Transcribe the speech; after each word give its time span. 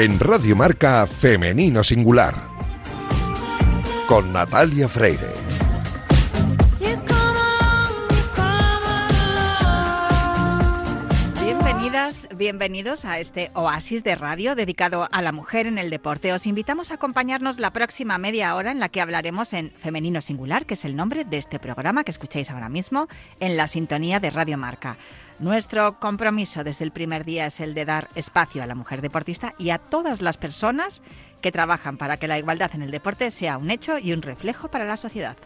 En 0.00 0.18
Radio 0.18 0.56
Marca 0.56 1.06
Femenino 1.06 1.84
Singular. 1.84 2.34
Con 4.06 4.32
Natalia 4.32 4.88
Freire. 4.88 5.28
Bienvenidas, 11.44 12.28
bienvenidos 12.34 13.04
a 13.04 13.18
este 13.18 13.50
oasis 13.52 14.02
de 14.02 14.14
radio 14.16 14.54
dedicado 14.54 15.06
a 15.12 15.20
la 15.20 15.32
mujer 15.32 15.66
en 15.66 15.76
el 15.76 15.90
deporte. 15.90 16.32
Os 16.32 16.46
invitamos 16.46 16.90
a 16.90 16.94
acompañarnos 16.94 17.58
la 17.58 17.74
próxima 17.74 18.16
media 18.16 18.54
hora 18.54 18.70
en 18.70 18.80
la 18.80 18.88
que 18.88 19.02
hablaremos 19.02 19.52
en 19.52 19.70
Femenino 19.70 20.22
Singular, 20.22 20.64
que 20.64 20.74
es 20.74 20.86
el 20.86 20.96
nombre 20.96 21.26
de 21.26 21.36
este 21.36 21.58
programa 21.58 22.04
que 22.04 22.10
escucháis 22.10 22.48
ahora 22.48 22.70
mismo 22.70 23.06
en 23.38 23.58
la 23.58 23.66
sintonía 23.66 24.18
de 24.18 24.30
Radio 24.30 24.56
Marca. 24.56 24.96
Nuestro 25.40 25.98
compromiso 25.98 26.64
desde 26.64 26.84
el 26.84 26.90
primer 26.90 27.24
día 27.24 27.46
es 27.46 27.60
el 27.60 27.72
de 27.72 27.86
dar 27.86 28.08
espacio 28.14 28.62
a 28.62 28.66
la 28.66 28.74
mujer 28.74 29.00
deportista 29.00 29.54
y 29.56 29.70
a 29.70 29.78
todas 29.78 30.20
las 30.20 30.36
personas 30.36 31.00
que 31.40 31.50
trabajan 31.50 31.96
para 31.96 32.18
que 32.18 32.28
la 32.28 32.38
igualdad 32.38 32.70
en 32.74 32.82
el 32.82 32.90
deporte 32.90 33.30
sea 33.30 33.56
un 33.56 33.70
hecho 33.70 33.98
y 33.98 34.12
un 34.12 34.20
reflejo 34.20 34.68
para 34.68 34.84
la 34.84 34.98
sociedad. 34.98 35.38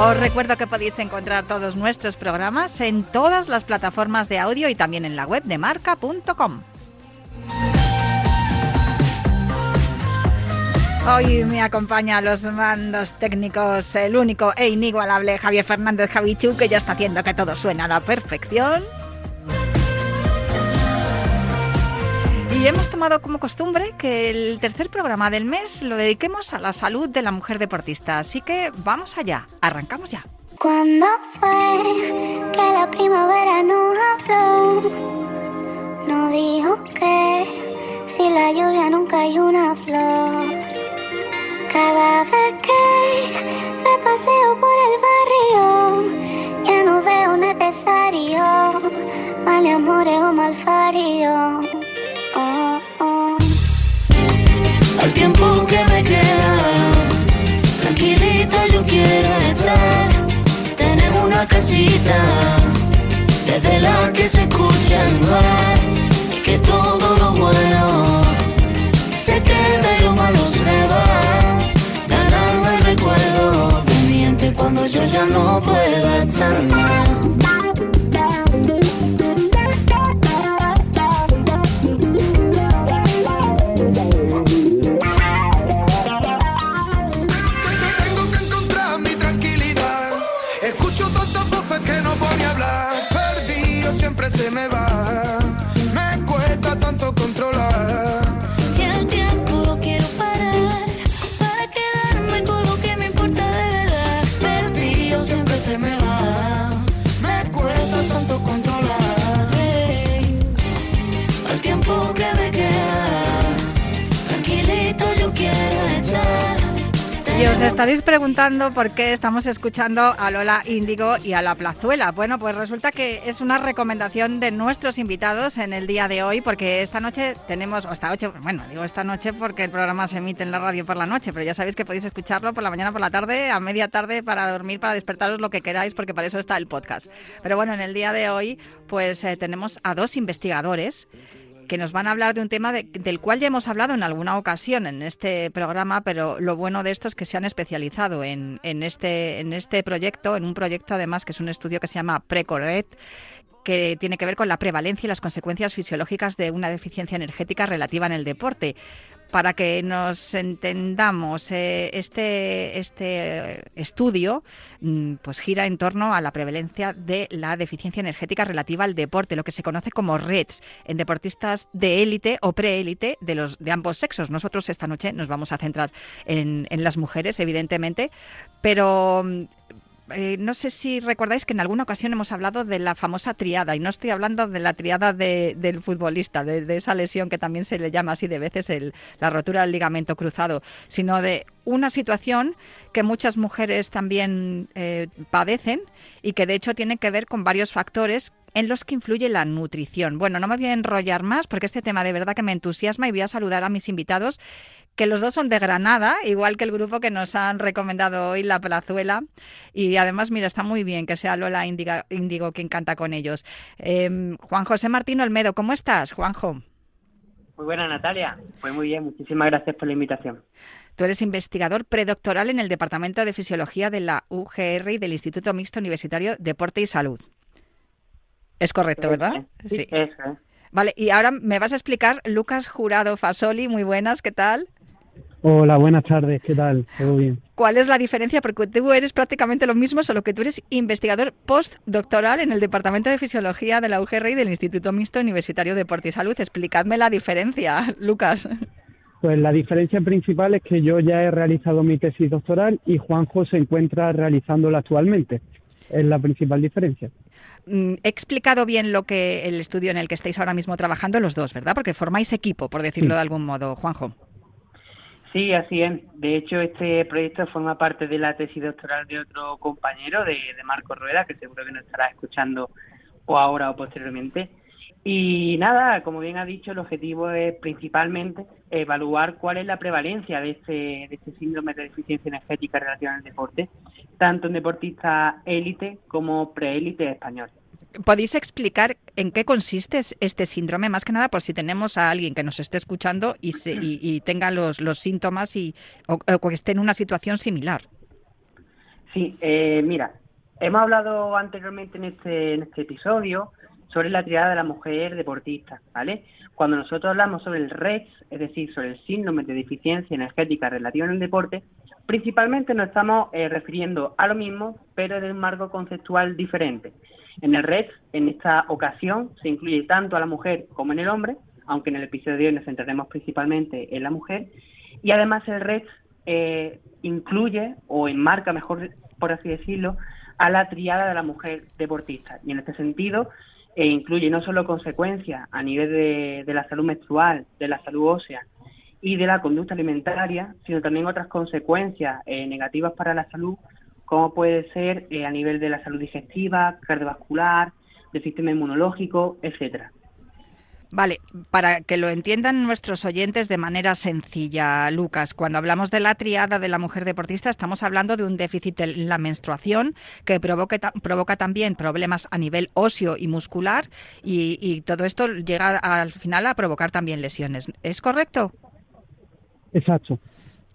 Os 0.00 0.16
recuerdo 0.16 0.56
que 0.56 0.66
podéis 0.66 0.98
encontrar 0.98 1.46
todos 1.46 1.76
nuestros 1.76 2.16
programas 2.16 2.80
en 2.80 3.04
todas 3.04 3.48
las 3.48 3.64
plataformas 3.64 4.30
de 4.30 4.38
audio 4.38 4.70
y 4.70 4.74
también 4.74 5.04
en 5.04 5.16
la 5.16 5.26
web 5.26 5.42
de 5.44 5.58
marca.com. 5.58 6.62
Hoy 11.06 11.44
me 11.44 11.60
acompaña 11.60 12.16
a 12.16 12.20
los 12.22 12.44
mandos 12.44 13.12
técnicos 13.12 13.94
el 13.94 14.16
único 14.16 14.54
e 14.56 14.68
inigualable 14.68 15.36
Javier 15.38 15.62
Fernández 15.62 16.10
Javichu, 16.10 16.56
que 16.56 16.66
ya 16.66 16.78
está 16.78 16.92
haciendo 16.92 17.22
que 17.22 17.34
todo 17.34 17.54
suene 17.54 17.82
a 17.82 17.88
la 17.88 18.00
perfección. 18.00 18.82
Y 22.50 22.66
hemos 22.66 22.88
tomado 22.88 23.20
como 23.20 23.38
costumbre 23.38 23.94
que 23.98 24.30
el 24.30 24.58
tercer 24.60 24.88
programa 24.88 25.28
del 25.28 25.44
mes 25.44 25.82
lo 25.82 25.96
dediquemos 25.96 26.54
a 26.54 26.58
la 26.58 26.72
salud 26.72 27.10
de 27.10 27.20
la 27.20 27.32
mujer 27.32 27.58
deportista. 27.58 28.18
Así 28.18 28.40
que 28.40 28.72
vamos 28.78 29.18
allá, 29.18 29.46
arrancamos 29.60 30.10
ya. 30.10 30.24
Cuando 30.58 31.04
fue 31.34 32.50
que 32.50 32.72
la 32.72 32.90
primavera 32.90 33.62
no 33.62 33.92
habló? 34.14 34.90
No 36.08 36.30
dijo 36.30 36.82
que 36.94 37.46
si 38.06 38.30
la 38.30 38.52
lluvia 38.52 38.88
nunca 38.88 39.20
hay 39.20 39.38
una 39.38 39.76
flor. 39.76 40.83
Cada 41.74 42.22
vez 42.22 42.54
que 42.62 42.84
me 43.84 43.94
paseo 44.04 44.50
por 44.62 44.76
el 44.86 44.94
barrio, 45.06 45.64
ya 46.64 46.84
no 46.84 47.02
veo 47.02 47.36
necesario 47.36 48.44
mal 49.44 49.66
amores 49.66 50.20
o 50.22 50.32
malfario. 50.32 51.32
Oh, 52.36 52.80
oh. 53.00 53.36
Al 55.02 55.12
tiempo 55.14 55.66
que 55.66 55.84
me 55.92 56.04
queda, 56.04 56.52
tranquilita 57.82 58.66
yo 58.68 58.84
quiero 58.84 59.30
estar. 59.50 60.08
Tener 60.76 61.12
una 61.26 61.44
casita 61.48 62.18
desde 63.46 63.80
la 63.80 64.12
que 64.12 64.28
se 64.28 64.42
escucha 64.42 64.96
el 65.08 66.42
que 66.44 66.56
todo 66.60 67.03
no 75.30 75.60
pueda 75.60 76.22
estar. 76.22 77.03
Estaréis 117.66 118.02
preguntando 118.02 118.72
por 118.72 118.90
qué 118.90 119.14
estamos 119.14 119.46
escuchando 119.46 120.02
a 120.02 120.30
Lola 120.30 120.62
Índigo 120.66 121.16
y 121.24 121.32
a 121.32 121.40
La 121.40 121.54
Plazuela. 121.54 122.12
Bueno, 122.12 122.38
pues 122.38 122.54
resulta 122.54 122.92
que 122.92 123.22
es 123.24 123.40
una 123.40 123.56
recomendación 123.56 124.38
de 124.38 124.50
nuestros 124.50 124.98
invitados 124.98 125.56
en 125.56 125.72
el 125.72 125.86
día 125.86 126.06
de 126.06 126.22
hoy, 126.22 126.42
porque 126.42 126.82
esta 126.82 127.00
noche 127.00 127.34
tenemos, 127.48 127.86
o 127.86 127.92
esta 127.92 128.08
noche, 128.08 128.28
bueno, 128.28 128.64
digo 128.68 128.84
esta 128.84 129.02
noche 129.02 129.32
porque 129.32 129.64
el 129.64 129.70
programa 129.70 130.06
se 130.08 130.18
emite 130.18 130.42
en 130.42 130.50
la 130.50 130.58
radio 130.58 130.84
por 130.84 130.96
la 130.96 131.06
noche, 131.06 131.32
pero 131.32 131.44
ya 131.44 131.54
sabéis 131.54 131.74
que 131.74 131.86
podéis 131.86 132.04
escucharlo 132.04 132.52
por 132.52 132.62
la 132.62 132.70
mañana, 132.70 132.92
por 132.92 133.00
la 133.00 133.10
tarde, 133.10 133.50
a 133.50 133.58
media 133.60 133.88
tarde, 133.88 134.22
para 134.22 134.50
dormir, 134.50 134.78
para 134.78 134.92
despertaros 134.92 135.40
lo 135.40 135.48
que 135.48 135.62
queráis, 135.62 135.94
porque 135.94 136.12
para 136.12 136.26
eso 136.26 136.38
está 136.38 136.58
el 136.58 136.66
podcast. 136.66 137.06
Pero 137.42 137.56
bueno, 137.56 137.72
en 137.72 137.80
el 137.80 137.94
día 137.94 138.12
de 138.12 138.28
hoy, 138.28 138.58
pues 138.88 139.24
eh, 139.24 139.38
tenemos 139.38 139.80
a 139.82 139.94
dos 139.94 140.16
investigadores 140.18 141.08
que 141.66 141.78
nos 141.78 141.92
van 141.92 142.06
a 142.06 142.12
hablar 142.12 142.34
de 142.34 142.40
un 142.40 142.48
tema 142.48 142.72
de- 142.72 142.84
del 142.84 143.20
cual 143.20 143.38
ya 143.40 143.46
hemos 143.46 143.68
hablado 143.68 143.94
en 143.94 144.02
alguna 144.02 144.36
ocasión 144.38 144.86
en 144.86 145.02
este 145.02 145.50
programa, 145.50 146.02
pero 146.02 146.40
lo 146.40 146.56
bueno 146.56 146.82
de 146.82 146.90
esto 146.90 147.08
es 147.08 147.14
que 147.14 147.24
se 147.24 147.36
han 147.36 147.44
especializado 147.44 148.24
en, 148.24 148.60
en 148.62 148.82
este, 148.82 149.40
en 149.40 149.52
este 149.52 149.82
proyecto, 149.82 150.36
en 150.36 150.44
un 150.44 150.54
proyecto 150.54 150.94
además 150.94 151.24
que 151.24 151.32
es 151.32 151.40
un 151.40 151.48
estudio 151.48 151.80
que 151.80 151.86
se 151.86 151.94
llama 151.94 152.20
Precoret, 152.20 152.86
que 153.64 153.96
tiene 153.98 154.18
que 154.18 154.26
ver 154.26 154.36
con 154.36 154.46
la 154.48 154.58
prevalencia 154.58 155.06
y 155.06 155.08
las 155.08 155.22
consecuencias 155.22 155.72
fisiológicas 155.72 156.36
de 156.36 156.50
una 156.50 156.68
deficiencia 156.68 157.16
energética 157.16 157.64
relativa 157.64 158.04
en 158.04 158.12
el 158.12 158.22
deporte. 158.24 158.76
Para 159.30 159.54
que 159.54 159.82
nos 159.82 160.34
entendamos, 160.34 161.50
eh, 161.50 161.90
este, 161.92 162.78
este 162.78 163.64
estudio 163.74 164.44
mm, 164.80 165.14
pues 165.22 165.40
gira 165.40 165.66
en 165.66 165.76
torno 165.76 166.14
a 166.14 166.20
la 166.20 166.32
prevalencia 166.32 166.92
de 166.92 167.26
la 167.30 167.56
deficiencia 167.56 168.00
energética 168.00 168.44
relativa 168.44 168.84
al 168.84 168.94
deporte, 168.94 169.34
lo 169.34 169.42
que 169.42 169.50
se 169.50 169.62
conoce 169.62 169.90
como 169.90 170.18
REDS, 170.18 170.62
en 170.84 170.96
deportistas 170.96 171.68
de 171.72 172.02
élite 172.02 172.38
o 172.42 172.52
preélite 172.52 173.18
de, 173.20 173.50
de 173.58 173.70
ambos 173.72 173.98
sexos. 173.98 174.30
Nosotros 174.30 174.68
esta 174.68 174.86
noche 174.86 175.12
nos 175.12 175.26
vamos 175.26 175.50
a 175.52 175.58
centrar 175.58 175.90
en, 176.26 176.66
en 176.70 176.84
las 176.84 176.96
mujeres, 176.96 177.40
evidentemente, 177.40 178.10
pero 178.60 179.22
mm, 179.24 179.44
eh, 180.10 180.36
no 180.38 180.54
sé 180.54 180.70
si 180.70 181.00
recordáis 181.00 181.44
que 181.46 181.52
en 181.54 181.60
alguna 181.60 181.84
ocasión 181.84 182.12
hemos 182.12 182.32
hablado 182.32 182.64
de 182.64 182.78
la 182.78 182.94
famosa 182.94 183.34
triada, 183.34 183.74
y 183.74 183.80
no 183.80 183.88
estoy 183.90 184.10
hablando 184.10 184.46
de 184.46 184.60
la 184.60 184.74
triada 184.74 185.12
de- 185.12 185.54
del 185.58 185.80
futbolista, 185.80 186.44
de, 186.44 186.76
esa 186.76 186.94
lesión 186.94 187.28
que 187.28 187.38
también 187.38 187.64
se 187.64 187.78
le 187.78 187.90
llama 187.90 188.12
así 188.12 188.26
de 188.26 188.38
veces 188.38 188.70
el- 188.70 188.92
la 189.20 189.30
rotura 189.30 189.62
del 189.62 189.72
ligamento 189.72 190.16
cruzado, 190.16 190.62
sino 190.88 191.22
de 191.22 191.46
una 191.64 191.90
situación 191.90 192.56
que 192.92 193.02
muchas 193.02 193.36
mujeres 193.36 193.90
también 193.90 194.68
eh, 194.74 195.08
padecen 195.30 195.80
y 196.22 196.32
que 196.34 196.46
de 196.46 196.54
hecho 196.54 196.74
tiene 196.74 196.98
que 196.98 197.10
ver 197.10 197.26
con 197.26 197.44
varios 197.44 197.72
factores 197.72 198.32
en 198.54 198.68
los 198.68 198.84
que 198.84 198.94
influye 198.94 199.28
la 199.28 199.44
nutrición. 199.44 200.16
Bueno, 200.18 200.38
no 200.38 200.46
me 200.46 200.56
voy 200.56 200.66
a 200.66 200.72
enrollar 200.72 201.24
más 201.24 201.48
porque 201.48 201.66
este 201.66 201.82
tema 201.82 202.04
de 202.04 202.12
verdad 202.12 202.34
que 202.34 202.42
me 202.42 202.52
entusiasma 202.52 203.08
y 203.08 203.10
voy 203.10 203.22
a 203.22 203.28
saludar 203.28 203.64
a 203.64 203.68
mis 203.68 203.88
invitados 203.88 204.38
que 204.96 205.06
los 205.06 205.20
dos 205.20 205.34
son 205.34 205.48
de 205.48 205.58
Granada, 205.58 206.16
igual 206.24 206.56
que 206.56 206.64
el 206.64 206.72
grupo 206.72 207.00
que 207.00 207.10
nos 207.10 207.34
han 207.34 207.58
recomendado 207.58 208.30
hoy, 208.30 208.42
La 208.42 208.60
Plazuela. 208.60 209.22
Y 209.72 209.96
además, 209.96 210.30
mira, 210.30 210.46
está 210.46 210.62
muy 210.62 210.84
bien 210.84 211.06
que 211.06 211.16
sea 211.16 211.36
Lola 211.36 211.66
Índigo 211.66 212.52
quien 212.52 212.68
canta 212.68 212.96
con 212.96 213.12
ellos. 213.12 213.44
Eh, 213.78 214.36
Juan 214.40 214.64
José 214.64 214.88
Martín 214.88 215.20
Olmedo, 215.20 215.54
¿cómo 215.54 215.72
estás, 215.72 216.12
Juanjo? 216.12 216.62
Muy 217.56 217.66
buena, 217.66 217.86
Natalia. 217.88 218.38
Pues 218.60 218.72
muy 218.72 218.88
bien, 218.88 219.04
muchísimas 219.04 219.46
gracias 219.46 219.76
por 219.76 219.86
la 219.86 219.92
invitación. 219.92 220.42
Tú 220.96 221.04
eres 221.04 221.22
investigador 221.22 221.84
predoctoral 221.84 222.50
en 222.50 222.60
el 222.60 222.68
Departamento 222.68 223.24
de 223.24 223.32
Fisiología 223.32 223.90
de 223.90 224.00
la 224.00 224.24
UGR 224.28 224.90
y 224.90 224.98
del 224.98 225.12
Instituto 225.12 225.52
Mixto 225.52 225.80
Universitario 225.80 226.36
Deporte 226.38 226.80
y 226.80 226.86
Salud. 226.86 227.20
Es 228.60 228.72
correcto, 228.72 229.10
¿verdad? 229.10 229.44
Sí, 229.68 229.86
eso 229.90 230.22
es. 230.24 230.38
Vale, 230.70 230.92
y 230.96 231.10
ahora 231.10 231.30
me 231.30 231.60
vas 231.60 231.72
a 231.72 231.76
explicar, 231.76 232.20
Lucas 232.24 232.66
Jurado 232.66 233.16
Fasoli, 233.16 233.68
muy 233.68 233.84
buenas, 233.84 234.22
¿qué 234.22 234.32
tal? 234.32 234.68
Hola, 235.46 235.76
buenas 235.76 236.04
tardes, 236.04 236.40
¿qué 236.42 236.54
tal? 236.54 236.86
¿Todo 236.96 237.16
bien? 237.16 237.38
¿Cuál 237.54 237.76
es 237.76 237.86
la 237.86 237.98
diferencia? 237.98 238.40
Porque 238.40 238.66
tú 238.66 238.90
eres 238.94 239.12
prácticamente 239.12 239.66
lo 239.66 239.74
mismo, 239.74 240.02
solo 240.02 240.22
que 240.22 240.32
tú 240.32 240.40
eres 240.40 240.62
investigador 240.70 241.34
postdoctoral 241.44 242.40
en 242.40 242.50
el 242.50 242.60
Departamento 242.60 243.10
de 243.10 243.18
Fisiología 243.18 243.82
de 243.82 243.90
la 243.90 244.00
UGR 244.00 244.30
y 244.30 244.34
del 244.36 244.48
Instituto 244.48 244.90
Mixto 244.90 245.20
Universitario 245.20 245.74
Deporte 245.74 246.08
y 246.08 246.12
Salud. 246.12 246.34
Explicadme 246.38 246.96
la 246.96 247.10
diferencia, 247.10 247.94
Lucas. 248.00 248.48
Pues 249.20 249.38
la 249.38 249.52
diferencia 249.52 250.00
principal 250.00 250.54
es 250.54 250.62
que 250.62 250.80
yo 250.80 250.98
ya 251.00 251.20
he 251.22 251.30
realizado 251.30 251.82
mi 251.82 251.98
tesis 251.98 252.30
doctoral 252.30 252.80
y 252.86 252.96
Juanjo 252.96 253.44
se 253.44 253.58
encuentra 253.58 254.12
realizándola 254.12 254.78
actualmente. 254.78 255.42
Es 255.90 256.06
la 256.06 256.18
principal 256.18 256.62
diferencia. 256.62 257.10
Mm, 257.66 257.96
He 258.02 258.08
explicado 258.08 258.64
bien 258.64 258.92
lo 258.92 259.02
que 259.02 259.46
el 259.46 259.60
estudio 259.60 259.90
en 259.90 259.98
el 259.98 260.08
que 260.08 260.14
estáis 260.14 260.38
ahora 260.38 260.54
mismo 260.54 260.74
trabajando 260.78 261.20
los 261.20 261.34
dos, 261.34 261.52
¿verdad? 261.52 261.74
Porque 261.74 261.92
formáis 261.92 262.32
equipo, 262.32 262.70
por 262.70 262.80
decirlo 262.80 263.10
Sí. 263.10 263.14
de 263.16 263.20
algún 263.20 263.44
modo, 263.44 263.76
Juanjo. 263.76 264.14
Sí, 265.34 265.52
así 265.52 265.82
es. 265.82 266.00
De 266.14 266.36
hecho, 266.36 266.60
este 266.60 267.04
proyecto 267.06 267.48
forma 267.48 267.76
parte 267.76 268.06
de 268.06 268.18
la 268.18 268.36
tesis 268.36 268.62
doctoral 268.62 269.04
de 269.08 269.18
otro 269.18 269.56
compañero, 269.56 270.24
de, 270.24 270.36
Marco 270.64 270.94
Rueda, 270.94 271.24
que 271.24 271.34
seguro 271.34 271.64
que 271.64 271.72
nos 271.72 271.84
estará 271.84 272.06
escuchando 272.06 272.70
o 273.26 273.36
ahora 273.36 273.68
o 273.70 273.74
posteriormente. 273.74 274.48
Y 275.02 275.56
nada, 275.58 276.04
como 276.04 276.20
bien 276.20 276.36
ha 276.36 276.44
dicho, 276.44 276.70
el 276.70 276.78
objetivo 276.78 277.30
es 277.30 277.56
principalmente 277.56 278.46
evaluar 278.70 279.34
cuál 279.34 279.56
es 279.56 279.66
la 279.66 279.76
prevalencia 279.76 280.40
de 280.40 280.50
este, 280.50 280.72
de 280.72 281.08
este 281.10 281.32
síndrome 281.32 281.74
de 281.74 281.82
deficiencia 281.82 282.28
energética 282.28 282.78
relacionada 282.78 283.18
al 283.18 283.24
deporte, 283.24 283.68
tanto 284.16 284.46
en 284.46 284.52
deportistas 284.52 285.34
élite 285.46 285.98
como 286.06 286.54
preélite 286.54 287.10
españoles. 287.10 287.63
¿Podéis 288.04 288.34
explicar 288.34 288.96
en 289.16 289.30
qué 289.30 289.44
consiste 289.44 289.98
es- 289.98 290.16
este 290.20 290.46
síndrome? 290.46 290.88
Más 290.88 291.04
que 291.04 291.12
nada 291.12 291.28
por 291.28 291.40
si 291.42 291.54
tenemos 291.54 291.96
a 291.96 292.10
alguien 292.10 292.34
que 292.34 292.42
nos 292.42 292.58
esté 292.60 292.76
escuchando 292.76 293.36
y, 293.40 293.52
se- 293.52 293.72
y- 293.74 293.98
y 294.02 294.20
tenga 294.20 294.50
los, 294.50 294.80
los 294.80 294.98
síntomas 294.98 295.54
y, 295.56 295.74
o, 296.08 296.18
esté 296.50 296.72
en 296.72 296.80
una 296.80 296.94
situación 296.94 297.38
similar. 297.38 297.82
Sí, 299.12 299.36
eh, 299.40 299.82
mira, 299.84 300.12
hemos 300.60 300.80
hablado 300.82 301.36
anteriormente 301.36 301.98
en 301.98 302.04
este, 302.04 302.54
en 302.54 302.62
este 302.62 302.82
episodio 302.82 303.52
sobre 303.88 304.10
la 304.10 304.24
triada 304.24 304.50
de 304.50 304.56
la 304.56 304.64
mujer 304.64 305.14
deportista, 305.14 305.80
¿vale? 305.92 306.24
Cuando 306.56 306.76
nosotros 306.76 307.10
hablamos 307.10 307.42
sobre 307.44 307.60
el 307.60 307.70
REX, 307.70 308.08
es 308.30 308.40
decir, 308.40 308.72
sobre 308.74 308.90
el 308.92 309.00
síndrome 309.06 309.44
de 309.44 309.54
deficiencia 309.54 310.14
energética 310.14 310.68
relativa 310.68 311.06
en 311.06 311.12
el 311.12 311.18
deporte, 311.20 311.62
principalmente 312.06 312.74
nos 312.74 312.88
estamos 312.88 313.28
eh, 313.32 313.48
refiriendo 313.48 314.14
a 314.18 314.26
lo 314.26 314.34
mismo, 314.34 314.78
pero 314.96 315.20
de 315.20 315.30
un 315.30 315.38
marco 315.38 315.70
conceptual 315.70 316.36
diferente. 316.36 316.92
En 317.40 317.54
el 317.54 317.62
REX, 317.62 317.92
en 318.12 318.28
esta 318.28 318.64
ocasión, 318.68 319.30
se 319.42 319.48
incluye 319.48 319.82
tanto 319.84 320.16
a 320.16 320.20
la 320.20 320.26
mujer 320.26 320.66
como 320.74 320.92
en 320.92 321.00
el 321.00 321.08
hombre, 321.08 321.36
aunque 321.66 321.90
en 321.90 321.96
el 321.96 322.04
episodio 322.04 322.36
de 322.36 322.46
hoy 322.46 322.52
nos 322.52 322.64
centraremos 322.64 323.08
principalmente 323.08 323.94
en 323.96 324.02
la 324.02 324.10
mujer, 324.10 324.46
y 325.02 325.10
además 325.10 325.46
el 325.48 325.60
REX 325.60 325.88
eh, 326.26 326.80
incluye 327.02 327.74
o 327.88 328.08
enmarca, 328.08 328.52
mejor 328.52 328.90
por 329.18 329.32
así 329.32 329.48
decirlo, 329.48 329.96
a 330.38 330.50
la 330.50 330.68
triada 330.68 331.08
de 331.08 331.14
la 331.14 331.22
mujer 331.22 331.64
deportista. 331.78 332.40
Y 332.44 332.52
en 332.52 332.58
este 332.58 332.74
sentido, 332.74 333.30
eh, 333.76 333.86
incluye 333.86 334.30
no 334.30 334.42
solo 334.42 334.64
consecuencias 334.64 335.48
a 335.50 335.62
nivel 335.62 335.90
de, 335.90 336.44
de 336.46 336.54
la 336.54 336.68
salud 336.68 336.84
menstrual, 336.84 337.46
de 337.58 337.68
la 337.68 337.82
salud 337.82 338.08
ósea 338.08 338.42
y 339.00 339.16
de 339.16 339.26
la 339.26 339.42
conducta 339.42 339.74
alimentaria, 339.74 340.54
sino 340.64 340.80
también 340.80 341.06
otras 341.06 341.26
consecuencias 341.26 342.22
eh, 342.24 342.46
negativas 342.46 342.94
para 342.94 343.12
la 343.12 343.28
salud, 343.30 343.56
como 344.04 344.34
puede 344.34 344.70
ser 344.72 345.06
eh, 345.10 345.24
a 345.26 345.30
nivel 345.30 345.60
de 345.60 345.68
la 345.70 345.82
salud 345.84 345.98
digestiva, 346.00 346.78
cardiovascular, 346.86 347.72
del 348.12 348.22
sistema 348.22 348.50
inmunológico, 348.52 349.38
etcétera. 349.42 349.90
Vale, 350.90 351.18
para 351.50 351.80
que 351.80 351.96
lo 351.96 352.08
entiendan 352.08 352.62
nuestros 352.62 353.04
oyentes 353.04 353.48
de 353.48 353.56
manera 353.56 353.96
sencilla, 353.96 354.88
Lucas, 354.92 355.34
cuando 355.34 355.58
hablamos 355.58 355.90
de 355.90 355.98
la 355.98 356.14
triada 356.14 356.60
de 356.60 356.68
la 356.68 356.78
mujer 356.78 357.04
deportista, 357.04 357.50
estamos 357.50 357.82
hablando 357.82 358.16
de 358.16 358.22
un 358.22 358.36
déficit 358.36 358.78
en 358.78 359.08
la 359.08 359.18
menstruación 359.18 359.96
que 360.24 360.38
provoque 360.38 360.78
ta- 360.78 360.92
provoca 361.02 361.34
también 361.36 361.74
problemas 361.74 362.28
a 362.30 362.38
nivel 362.38 362.70
óseo 362.74 363.16
y 363.18 363.26
muscular 363.26 363.88
y, 364.22 364.56
y 364.60 364.82
todo 364.82 365.04
esto 365.04 365.26
llega 365.26 365.78
al 365.78 366.12
final 366.12 366.46
a 366.46 366.54
provocar 366.54 366.92
también 366.92 367.20
lesiones. 367.20 367.66
¿Es 367.82 368.00
correcto? 368.00 368.52
Exacto. 369.72 370.20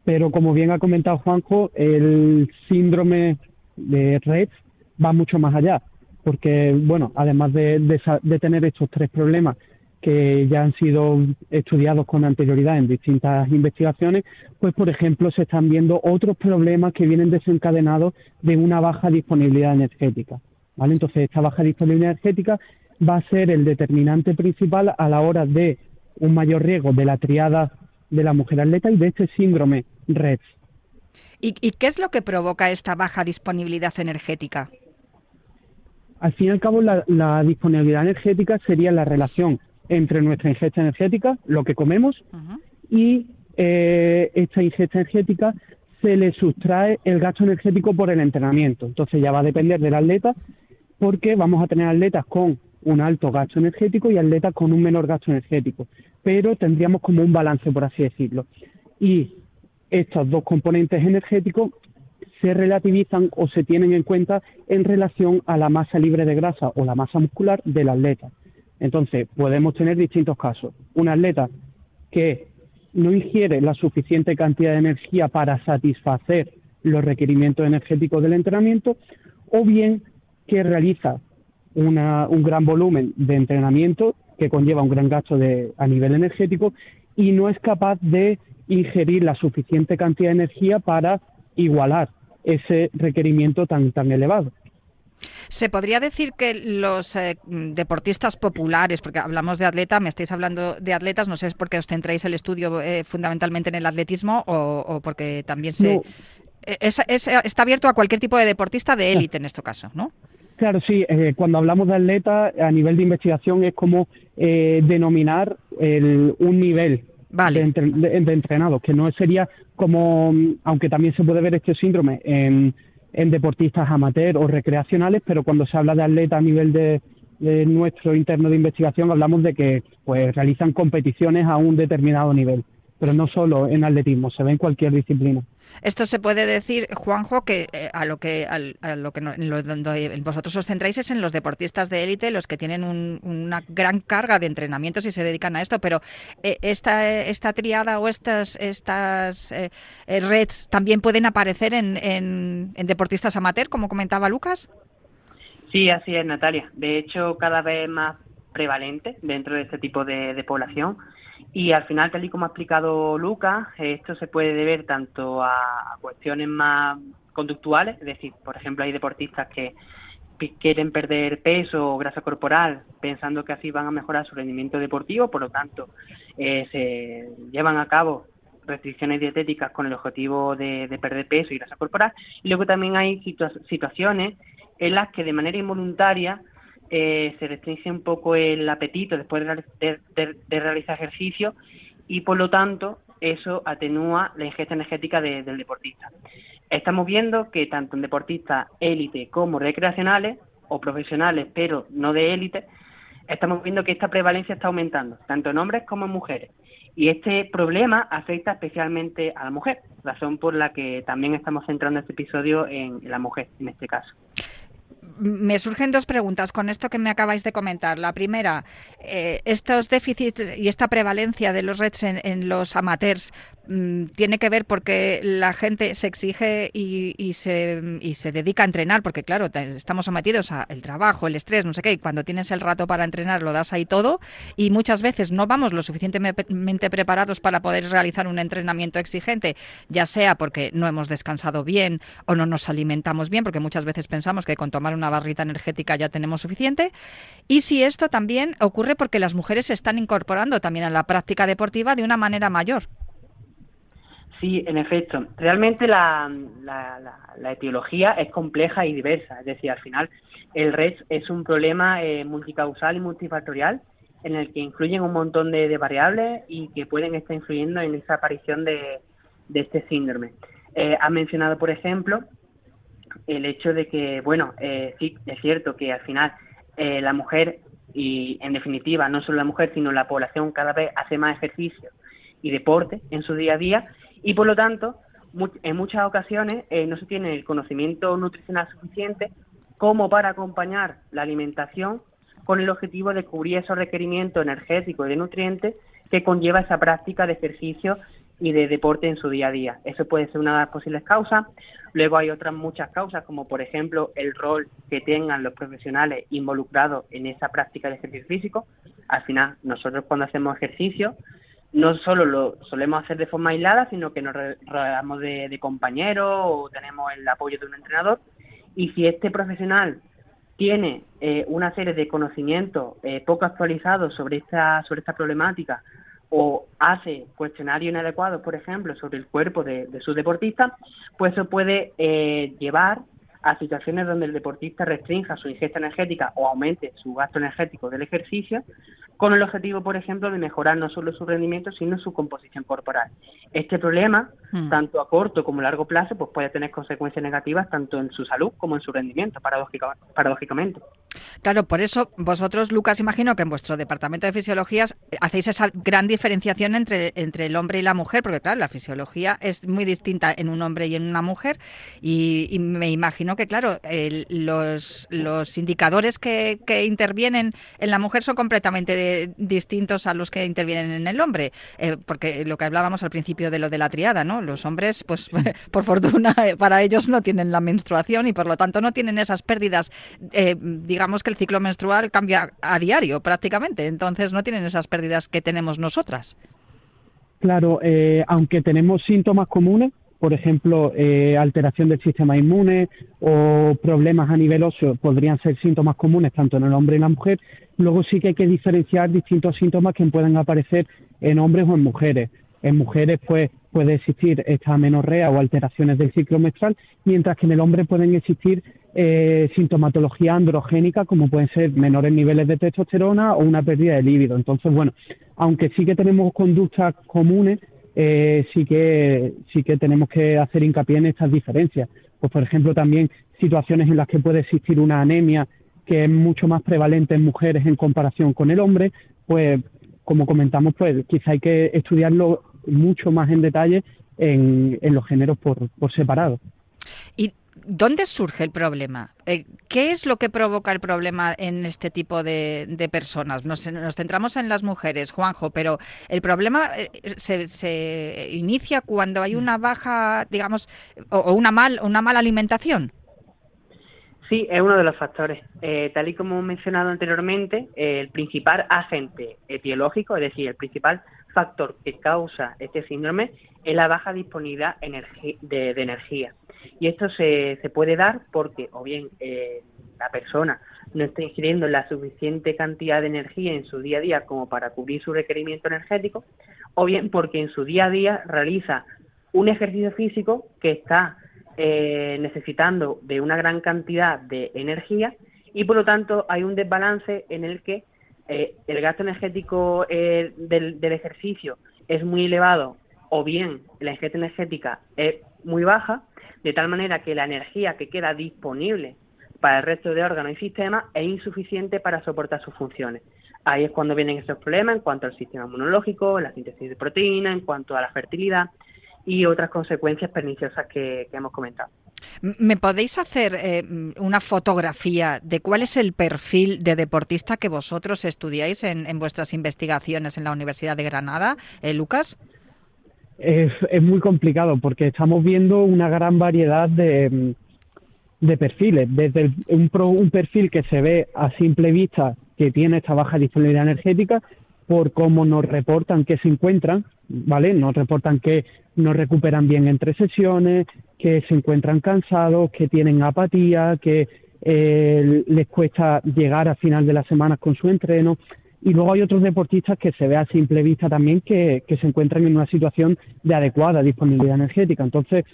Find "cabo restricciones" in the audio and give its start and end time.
177.88-179.20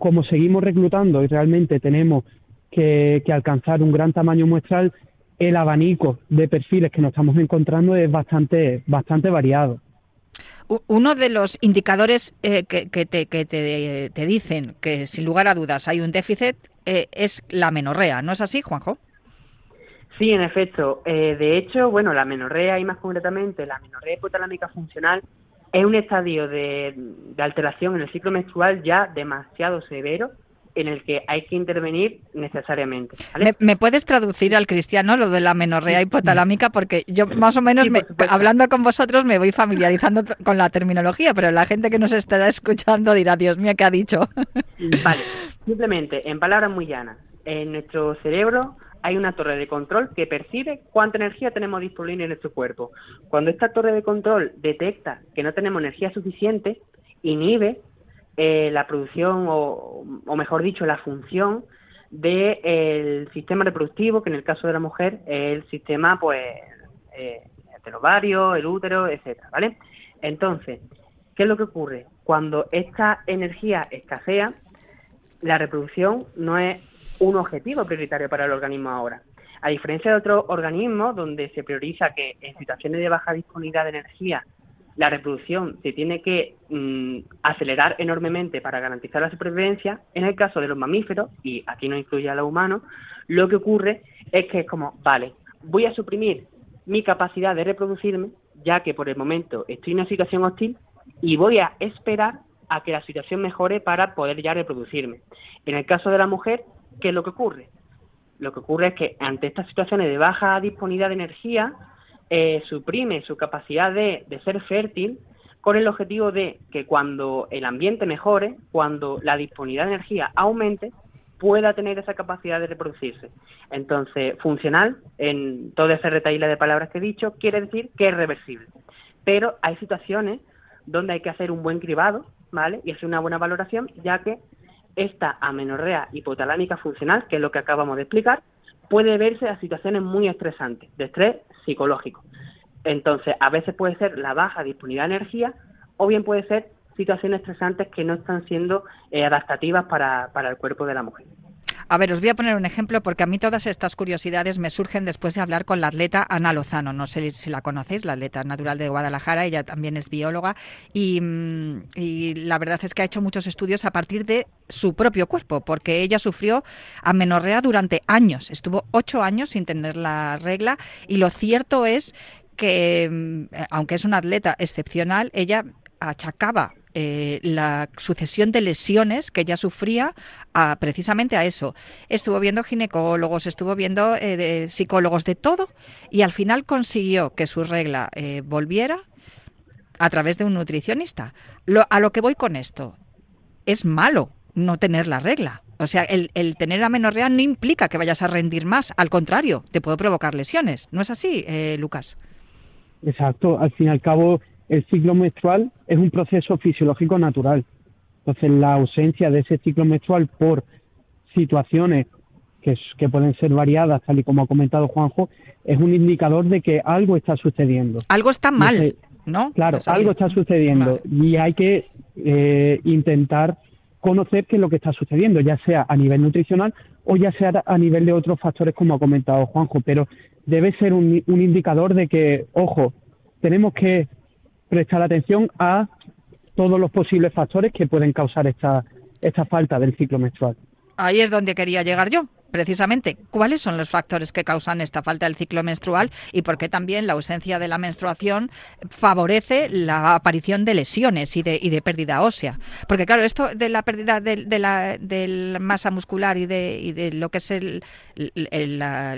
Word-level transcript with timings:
como 0.00 0.24
seguimos 0.24 0.64
reclutando 0.64 1.22
y 1.22 1.28
realmente 1.28 1.78
tenemos 1.78 2.24
que, 2.72 3.22
que 3.24 3.32
alcanzar 3.32 3.84
un 3.84 3.92
gran 3.92 4.12
tamaño 4.12 4.48
muestral, 4.48 4.92
el 5.40 5.56
abanico 5.56 6.18
de 6.28 6.46
perfiles 6.48 6.92
que 6.92 7.00
nos 7.00 7.08
estamos 7.08 7.36
encontrando 7.36 7.96
es 7.96 8.08
bastante, 8.10 8.84
bastante 8.86 9.30
variado. 9.30 9.80
U- 10.68 10.82
Uno 10.86 11.14
de 11.16 11.30
los 11.30 11.58
indicadores 11.62 12.32
eh, 12.42 12.64
que, 12.64 12.88
que 12.90 13.06
te, 13.06 13.26
que 13.26 13.44
te- 13.46 14.10
te 14.14 14.26
dicen 14.26 14.76
que 14.80 15.06
sin 15.06 15.24
lugar 15.24 15.48
a 15.48 15.54
dudas 15.54 15.88
hay 15.88 16.00
un 16.00 16.12
déficit 16.12 16.56
eh, 16.86 17.06
es 17.10 17.42
la 17.48 17.70
menorrea, 17.70 18.22
¿no 18.22 18.32
es 18.32 18.40
así, 18.40 18.62
Juanjo? 18.62 18.98
Sí, 20.18 20.30
en 20.30 20.42
efecto. 20.42 21.02
Eh, 21.06 21.36
de 21.38 21.56
hecho, 21.56 21.90
bueno, 21.90 22.12
la 22.12 22.26
menorrea 22.26 22.78
y 22.78 22.84
más 22.84 22.98
concretamente 22.98 23.64
la 23.64 23.78
menorrea 23.80 24.14
hipotalámica 24.14 24.68
funcional 24.68 25.22
es 25.72 25.84
un 25.84 25.94
estadio 25.94 26.48
de, 26.48 26.92
de 26.96 27.42
alteración 27.42 27.96
en 27.96 28.02
el 28.02 28.12
ciclo 28.12 28.30
menstrual 28.30 28.82
ya 28.82 29.10
demasiado 29.14 29.80
severo 29.82 30.32
en 30.74 30.88
el 30.88 31.02
que 31.04 31.22
hay 31.26 31.42
que 31.46 31.56
intervenir 31.56 32.20
necesariamente. 32.34 33.16
¿vale? 33.32 33.44
¿Me, 33.58 33.66
me 33.66 33.76
puedes 33.76 34.04
traducir 34.04 34.54
al 34.54 34.66
cristiano 34.66 35.16
lo 35.16 35.28
de 35.30 35.40
la 35.40 35.54
menorrea 35.54 36.00
hipotalámica? 36.02 36.70
Porque 36.70 37.04
yo 37.06 37.26
más 37.26 37.56
o 37.56 37.62
menos, 37.62 37.84
Sí, 37.84 37.90
me- 37.90 38.02
hablando 38.28 38.68
con 38.68 38.82
vosotros, 38.82 39.24
me 39.24 39.38
voy 39.38 39.52
familiarizando 39.52 40.22
con 40.44 40.58
la 40.58 40.70
terminología, 40.70 41.34
pero 41.34 41.50
la 41.50 41.66
gente 41.66 41.90
que 41.90 41.98
nos 41.98 42.12
estará 42.12 42.48
escuchando 42.48 43.14
dirá, 43.14 43.36
Dios 43.36 43.58
mío, 43.58 43.72
¿qué 43.76 43.84
ha 43.84 43.90
dicho? 43.90 44.28
Vale, 45.04 45.20
simplemente, 45.66 46.28
en 46.28 46.38
palabras 46.38 46.70
muy 46.70 46.86
llanas, 46.86 47.18
en 47.44 47.72
nuestro 47.72 48.14
cerebro 48.22 48.76
hay 49.02 49.16
una 49.16 49.32
torre 49.32 49.56
de 49.56 49.66
control 49.66 50.10
que 50.14 50.26
percibe 50.26 50.82
cuánta 50.92 51.16
energía 51.16 51.50
tenemos 51.52 51.80
disponible 51.80 52.24
en 52.24 52.28
nuestro 52.30 52.52
cuerpo. 52.52 52.90
Cuando 53.28 53.50
esta 53.50 53.72
torre 53.72 53.92
de 53.92 54.02
control 54.02 54.52
detecta 54.58 55.20
que 55.34 55.42
no 55.42 55.54
tenemos 55.54 55.80
energía 55.80 56.12
suficiente, 56.12 56.78
inhibe 57.22 57.80
eh, 58.36 58.70
la 58.72 58.86
producción 58.86 59.46
o, 59.48 60.04
o 60.26 60.36
mejor 60.36 60.62
dicho, 60.62 60.86
la 60.86 60.98
función 60.98 61.64
del 62.10 63.30
sistema 63.32 63.64
reproductivo, 63.64 64.22
que 64.22 64.30
en 64.30 64.36
el 64.36 64.44
caso 64.44 64.66
de 64.66 64.72
la 64.72 64.80
mujer 64.80 65.20
es 65.26 65.56
el 65.56 65.70
sistema, 65.70 66.18
pues, 66.18 66.42
eh, 67.16 67.42
el 67.84 67.94
ovario, 67.94 68.54
el 68.54 68.66
útero, 68.66 69.08
etcétera, 69.08 69.48
¿vale? 69.50 69.76
Entonces, 70.22 70.80
¿qué 71.34 71.42
es 71.42 71.48
lo 71.48 71.56
que 71.56 71.64
ocurre? 71.64 72.06
Cuando 72.24 72.68
esta 72.72 73.20
energía 73.26 73.86
escasea, 73.90 74.54
la 75.42 75.58
reproducción 75.58 76.26
no 76.36 76.58
es 76.58 76.80
un 77.18 77.36
objetivo 77.36 77.84
prioritario 77.84 78.28
para 78.28 78.44
el 78.44 78.52
organismo 78.52 78.90
ahora. 78.90 79.22
A 79.62 79.70
diferencia 79.70 80.10
de 80.10 80.18
otros 80.18 80.44
organismos 80.48 81.16
donde 81.16 81.50
se 81.50 81.64
prioriza 81.64 82.14
que 82.14 82.36
en 82.40 82.56
situaciones 82.56 83.00
de 83.00 83.08
baja 83.08 83.32
disponibilidad 83.32 83.84
de 83.84 83.90
energía 83.90 84.44
la 84.96 85.10
reproducción 85.10 85.78
se 85.82 85.92
tiene 85.92 86.22
que 86.22 86.56
mm, 86.68 87.18
acelerar 87.42 87.96
enormemente 87.98 88.60
para 88.60 88.80
garantizar 88.80 89.22
la 89.22 89.30
supervivencia, 89.30 90.00
en 90.14 90.24
el 90.24 90.34
caso 90.34 90.60
de 90.60 90.68
los 90.68 90.76
mamíferos, 90.76 91.30
y 91.42 91.64
aquí 91.66 91.88
no 91.88 91.96
incluye 91.96 92.28
a 92.28 92.34
los 92.34 92.46
humanos, 92.46 92.82
lo 93.28 93.48
que 93.48 93.56
ocurre 93.56 94.02
es 94.32 94.46
que 94.46 94.60
es 94.60 94.66
como, 94.66 94.98
vale, 95.02 95.32
voy 95.62 95.86
a 95.86 95.94
suprimir 95.94 96.44
mi 96.86 97.02
capacidad 97.02 97.54
de 97.54 97.64
reproducirme, 97.64 98.30
ya 98.64 98.80
que 98.80 98.94
por 98.94 99.08
el 99.08 99.16
momento 99.16 99.64
estoy 99.68 99.92
en 99.92 100.00
una 100.00 100.08
situación 100.08 100.44
hostil, 100.44 100.76
y 101.22 101.36
voy 101.36 101.58
a 101.58 101.72
esperar 101.80 102.40
a 102.68 102.82
que 102.82 102.92
la 102.92 103.02
situación 103.02 103.42
mejore 103.42 103.80
para 103.80 104.14
poder 104.14 104.40
ya 104.42 104.54
reproducirme. 104.54 105.20
En 105.66 105.76
el 105.76 105.86
caso 105.86 106.10
de 106.10 106.18
la 106.18 106.26
mujer, 106.26 106.62
¿qué 107.00 107.08
es 107.08 107.14
lo 107.14 107.22
que 107.22 107.30
ocurre? 107.30 107.68
Lo 108.38 108.52
que 108.52 108.60
ocurre 108.60 108.88
es 108.88 108.94
que 108.94 109.16
ante 109.20 109.48
estas 109.48 109.66
situaciones 109.68 110.08
de 110.08 110.18
baja 110.18 110.60
disponibilidad 110.60 111.08
de 111.08 111.14
energía, 111.14 111.74
eh, 112.30 112.62
suprime 112.68 113.22
su 113.22 113.36
capacidad 113.36 113.92
de, 113.92 114.24
ser 114.44 114.60
fértil 114.62 115.18
con 115.60 115.76
el 115.76 115.88
objetivo 115.88 116.30
de 116.30 116.60
que 116.70 116.86
cuando 116.86 117.48
el 117.50 117.64
ambiente 117.64 118.06
mejore, 118.06 118.54
cuando 118.70 119.18
la 119.22 119.36
disponibilidad 119.36 119.86
de 119.86 119.94
energía 119.94 120.30
aumente, 120.36 120.92
pueda 121.38 121.74
tener 121.74 121.98
esa 121.98 122.14
capacidad 122.14 122.60
de 122.60 122.68
reproducirse. 122.68 123.30
Entonces, 123.70 124.38
funcional, 124.38 124.98
en 125.18 125.72
todo 125.72 125.90
ese 125.90 126.08
retaíla 126.08 126.46
de 126.46 126.56
palabras 126.56 126.90
que 126.90 126.98
he 126.98 127.00
dicho, 127.00 127.32
quiere 127.32 127.62
decir 127.62 127.90
que 127.98 128.08
es 128.08 128.14
reversible. 128.14 128.66
Pero 129.24 129.56
hay 129.60 129.76
situaciones 129.76 130.40
donde 130.86 131.14
hay 131.14 131.20
que 131.20 131.30
hacer 131.30 131.50
un 131.50 131.62
buen 131.62 131.80
cribado, 131.80 132.26
¿vale? 132.52 132.80
Y 132.84 132.92
hacer 132.92 133.06
una 133.06 133.20
buena 133.20 133.38
valoración, 133.38 133.90
ya 134.02 134.20
que 134.20 134.38
esta 134.96 135.36
amenorrea 135.40 136.08
hipotalámica 136.12 136.76
funcional, 136.76 137.26
que 137.28 137.36
es 137.36 137.42
lo 137.42 137.50
que 137.50 137.58
acabamos 137.58 137.96
de 137.96 138.02
explicar, 138.02 138.42
puede 138.90 139.16
verse 139.18 139.48
a 139.48 139.58
situaciones 139.60 140.02
muy 140.02 140.28
estresantes, 140.28 140.90
de 140.98 141.04
estrés 141.04 141.36
psicológico. 141.64 142.24
Entonces, 142.82 143.36
a 143.38 143.48
veces 143.48 143.74
puede 143.74 143.94
ser 143.96 144.18
la 144.18 144.34
baja 144.34 144.64
disponibilidad 144.64 145.08
de 145.08 145.14
energía 145.14 145.54
o 145.96 146.08
bien 146.08 146.24
puede 146.24 146.42
ser 146.48 146.70
situaciones 146.96 147.40
estresantes 147.40 147.86
que 147.88 148.02
no 148.02 148.14
están 148.14 148.44
siendo 148.46 148.84
eh, 149.12 149.24
adaptativas 149.24 149.84
para, 149.84 150.30
para 150.32 150.50
el 150.50 150.56
cuerpo 150.56 150.86
de 150.86 150.94
la 150.94 151.04
mujer. 151.04 151.24
A 151.92 151.98
ver, 151.98 152.12
os 152.12 152.20
voy 152.20 152.28
a 152.28 152.36
poner 152.36 152.54
un 152.54 152.66
ejemplo 152.66 153.02
porque 153.02 153.24
a 153.24 153.26
mí 153.26 153.40
todas 153.40 153.66
estas 153.66 153.96
curiosidades 153.96 154.58
me 154.58 154.70
surgen 154.70 155.04
después 155.04 155.34
de 155.34 155.40
hablar 155.40 155.64
con 155.64 155.80
la 155.80 155.88
atleta 155.88 156.24
Ana 156.30 156.52
Lozano. 156.52 156.92
No 156.92 157.08
sé 157.08 157.32
si 157.32 157.50
la 157.50 157.62
conocéis, 157.62 158.04
la 158.04 158.12
atleta 158.12 158.44
natural 158.44 158.78
de 158.78 158.88
Guadalajara. 158.88 159.44
Ella 159.44 159.64
también 159.64 159.96
es 159.96 160.08
bióloga 160.08 160.54
y, 160.92 161.20
mm, 161.20 161.82
y 161.96 162.34
la 162.34 162.58
verdad 162.58 162.78
es 162.84 162.94
que 162.94 163.02
ha 163.02 163.06
hecho 163.06 163.20
muchos 163.20 163.48
estudios 163.48 163.84
a 163.84 163.90
partir 163.90 164.24
de 164.24 164.46
su 164.68 164.94
propio 164.94 165.26
cuerpo 165.26 165.62
porque 165.62 166.00
ella 166.00 166.20
sufrió 166.20 166.62
amenorrea 167.02 167.60
durante 167.60 168.02
años. 168.06 168.52
Estuvo 168.52 168.84
ocho 168.92 169.24
años 169.24 169.50
sin 169.50 169.66
tener 169.66 169.96
la 169.96 170.38
regla 170.38 170.78
y 171.08 171.16
lo 171.16 171.28
cierto 171.28 171.86
es 171.86 172.14
que, 172.54 173.08
mm, 173.10 173.54
aunque 173.68 173.96
es 173.96 174.04
una 174.04 174.18
atleta 174.18 174.54
excepcional, 174.60 175.32
ella 175.34 175.64
achacaba 175.98 176.72
eh, 176.94 177.38
la 177.42 177.88
sucesión 177.96 178.50
de 178.50 178.60
lesiones 178.60 179.30
que 179.30 179.42
ella 179.42 179.56
sufría 179.56 180.14
a, 180.54 180.76
precisamente 180.80 181.36
a 181.36 181.44
eso. 181.44 181.74
Estuvo 182.08 182.40
viendo 182.40 182.64
ginecólogos, 182.64 183.46
estuvo 183.46 183.76
viendo 183.76 184.16
eh, 184.16 184.66
psicólogos, 184.68 185.24
de 185.24 185.34
todo, 185.34 185.68
y 186.10 186.22
al 186.22 186.32
final 186.32 186.64
consiguió 186.64 187.34
que 187.34 187.46
su 187.46 187.62
regla 187.64 188.08
eh, 188.14 188.42
volviera 188.44 188.98
a 189.98 190.10
través 190.10 190.38
de 190.38 190.44
un 190.44 190.54
nutricionista. 190.54 191.34
A 191.88 192.00
lo 192.00 192.10
que 192.10 192.20
voy 192.20 192.34
con 192.34 192.56
esto, 192.56 192.96
es 193.66 193.84
malo 193.84 194.30
no 194.54 194.78
tener 194.78 195.06
la 195.06 195.20
regla. 195.20 195.62
O 195.78 195.86
sea, 195.86 196.02
el, 196.02 196.30
el 196.34 196.56
tener 196.56 196.82
amenorrea 196.82 197.28
no 197.28 197.40
implica 197.40 197.88
que 197.88 197.98
vayas 197.98 198.22
a 198.22 198.26
rendir 198.26 198.66
más, 198.66 198.92
al 198.96 199.10
contrario, 199.10 199.64
te 199.70 199.80
puede 199.80 199.96
provocar 199.96 200.34
lesiones. 200.34 200.88
¿No 200.90 201.02
es 201.02 201.10
así, 201.10 201.46
Lucas? 201.78 202.18
Exacto, 203.02 203.58
al 203.58 203.70
fin 203.72 203.86
y 203.86 203.90
al 203.90 204.00
cabo 204.00 204.40
el 204.70 204.86
ciclo 204.86 205.14
menstrual 205.14 205.72
es 205.88 205.98
un 205.98 206.10
proceso 206.10 206.56
fisiológico 206.56 207.18
natural. 207.18 207.64
Entonces 208.18 208.50
la 208.52 208.74
ausencia 208.74 209.28
de 209.28 209.40
ese 209.40 209.58
ciclo 209.58 209.84
menstrual 209.84 210.28
por 210.28 210.62
situaciones 211.34 212.06
que, 212.62 213.08
pueden 213.08 213.34
ser 213.36 213.52
variadas, 213.52 214.00
tal 214.06 214.20
y 214.20 214.24
como 214.24 214.42
ha 214.42 214.46
comentado 214.46 214.86
Juanjo, 214.86 215.28
es 215.64 215.78
un 215.78 215.92
indicador 215.92 216.44
de 216.44 216.60
que 216.60 216.80
algo 216.84 217.16
está 217.16 217.36
sucediendo. 217.36 217.98
Algo 218.08 218.30
está 218.30 218.52
mal. 218.52 218.94
¿no? 219.26 219.52
Claro, 219.52 219.78
algo 219.86 220.12
está 220.12 220.28
sucediendo 220.28 221.00
y 221.04 221.36
hay 221.36 221.54
que 221.54 221.86
eh, 222.16 222.80
intentar 222.84 223.58
conocer 223.98 224.46
qué 224.46 224.56
es 224.56 224.60
lo 224.60 224.70
que 224.70 224.76
está 224.76 224.92
sucediendo, 224.92 225.40
ya 225.40 225.58
sea 225.66 225.84
a 225.88 225.96
nivel 225.96 226.22
nutricional 226.22 226.74
o 227.04 227.16
ya 227.16 227.32
sea 227.32 227.62
a 227.66 227.76
nivel 227.76 228.06
de 228.06 228.12
otros 228.12 228.38
factores, 228.38 228.74
como 228.74 228.94
ha 228.94 228.98
comentado 229.00 229.46
Juanjo, 229.46 229.80
pero 229.80 230.06
debe 230.46 230.72
ser 230.78 230.92
un, 230.92 231.22
un 231.26 231.40
indicador 231.42 231.94
de 231.94 232.06
que, 232.06 232.46
ojo, 232.52 232.92
tenemos 233.40 233.74
que 233.74 234.08
prestar 234.70 235.02
atención 235.02 235.50
a 235.58 235.88
todos 236.54 236.80
los 236.80 236.90
posibles 236.90 237.34
factores 237.34 237.72
que 237.72 237.86
pueden 237.86 238.12
causar 238.12 238.46
esta, 238.46 238.84
esta 239.20 239.44
falta 239.44 239.78
del 239.78 239.94
ciclo 239.96 240.18
menstrual. 240.18 240.56
Ahí 240.96 241.20
es 241.20 241.30
donde 241.30 241.54
quería 241.54 241.82
llegar 241.82 242.08
yo. 242.08 242.26
Precisamente, 242.50 243.16
¿cuáles 243.30 243.60
son 243.60 243.76
los 243.76 243.90
factores 243.90 244.32
que 244.32 244.44
causan 244.44 244.80
esta 244.80 245.02
falta 245.02 245.26
del 245.26 245.36
ciclo 245.36 245.62
menstrual 245.62 246.10
y 246.32 246.42
por 246.42 246.58
qué 246.58 246.68
también 246.68 247.06
la 247.06 247.14
ausencia 247.14 247.58
de 247.58 247.68
la 247.68 247.78
menstruación 247.78 248.50
favorece 248.88 249.68
la 249.68 250.14
aparición 250.14 250.64
de 250.64 250.74
lesiones 250.74 251.36
y 251.36 251.42
de, 251.42 251.82
pérdida 251.82 252.22
ósea? 252.22 252.58
Porque 252.88 253.06
claro, 253.06 253.22
esto 253.22 253.54
de 253.54 253.68
la 253.68 253.82
pérdida 253.82 254.20
de, 254.20 254.36
de 254.36 254.58
la, 254.58 255.58
masa 255.60 255.90
muscular 255.90 256.36
y 256.36 256.46
de, 256.46 256.80
y 256.82 256.92
de 256.92 257.12
lo 257.12 257.30
que 257.30 257.38
es 257.38 257.50
el 257.50 257.82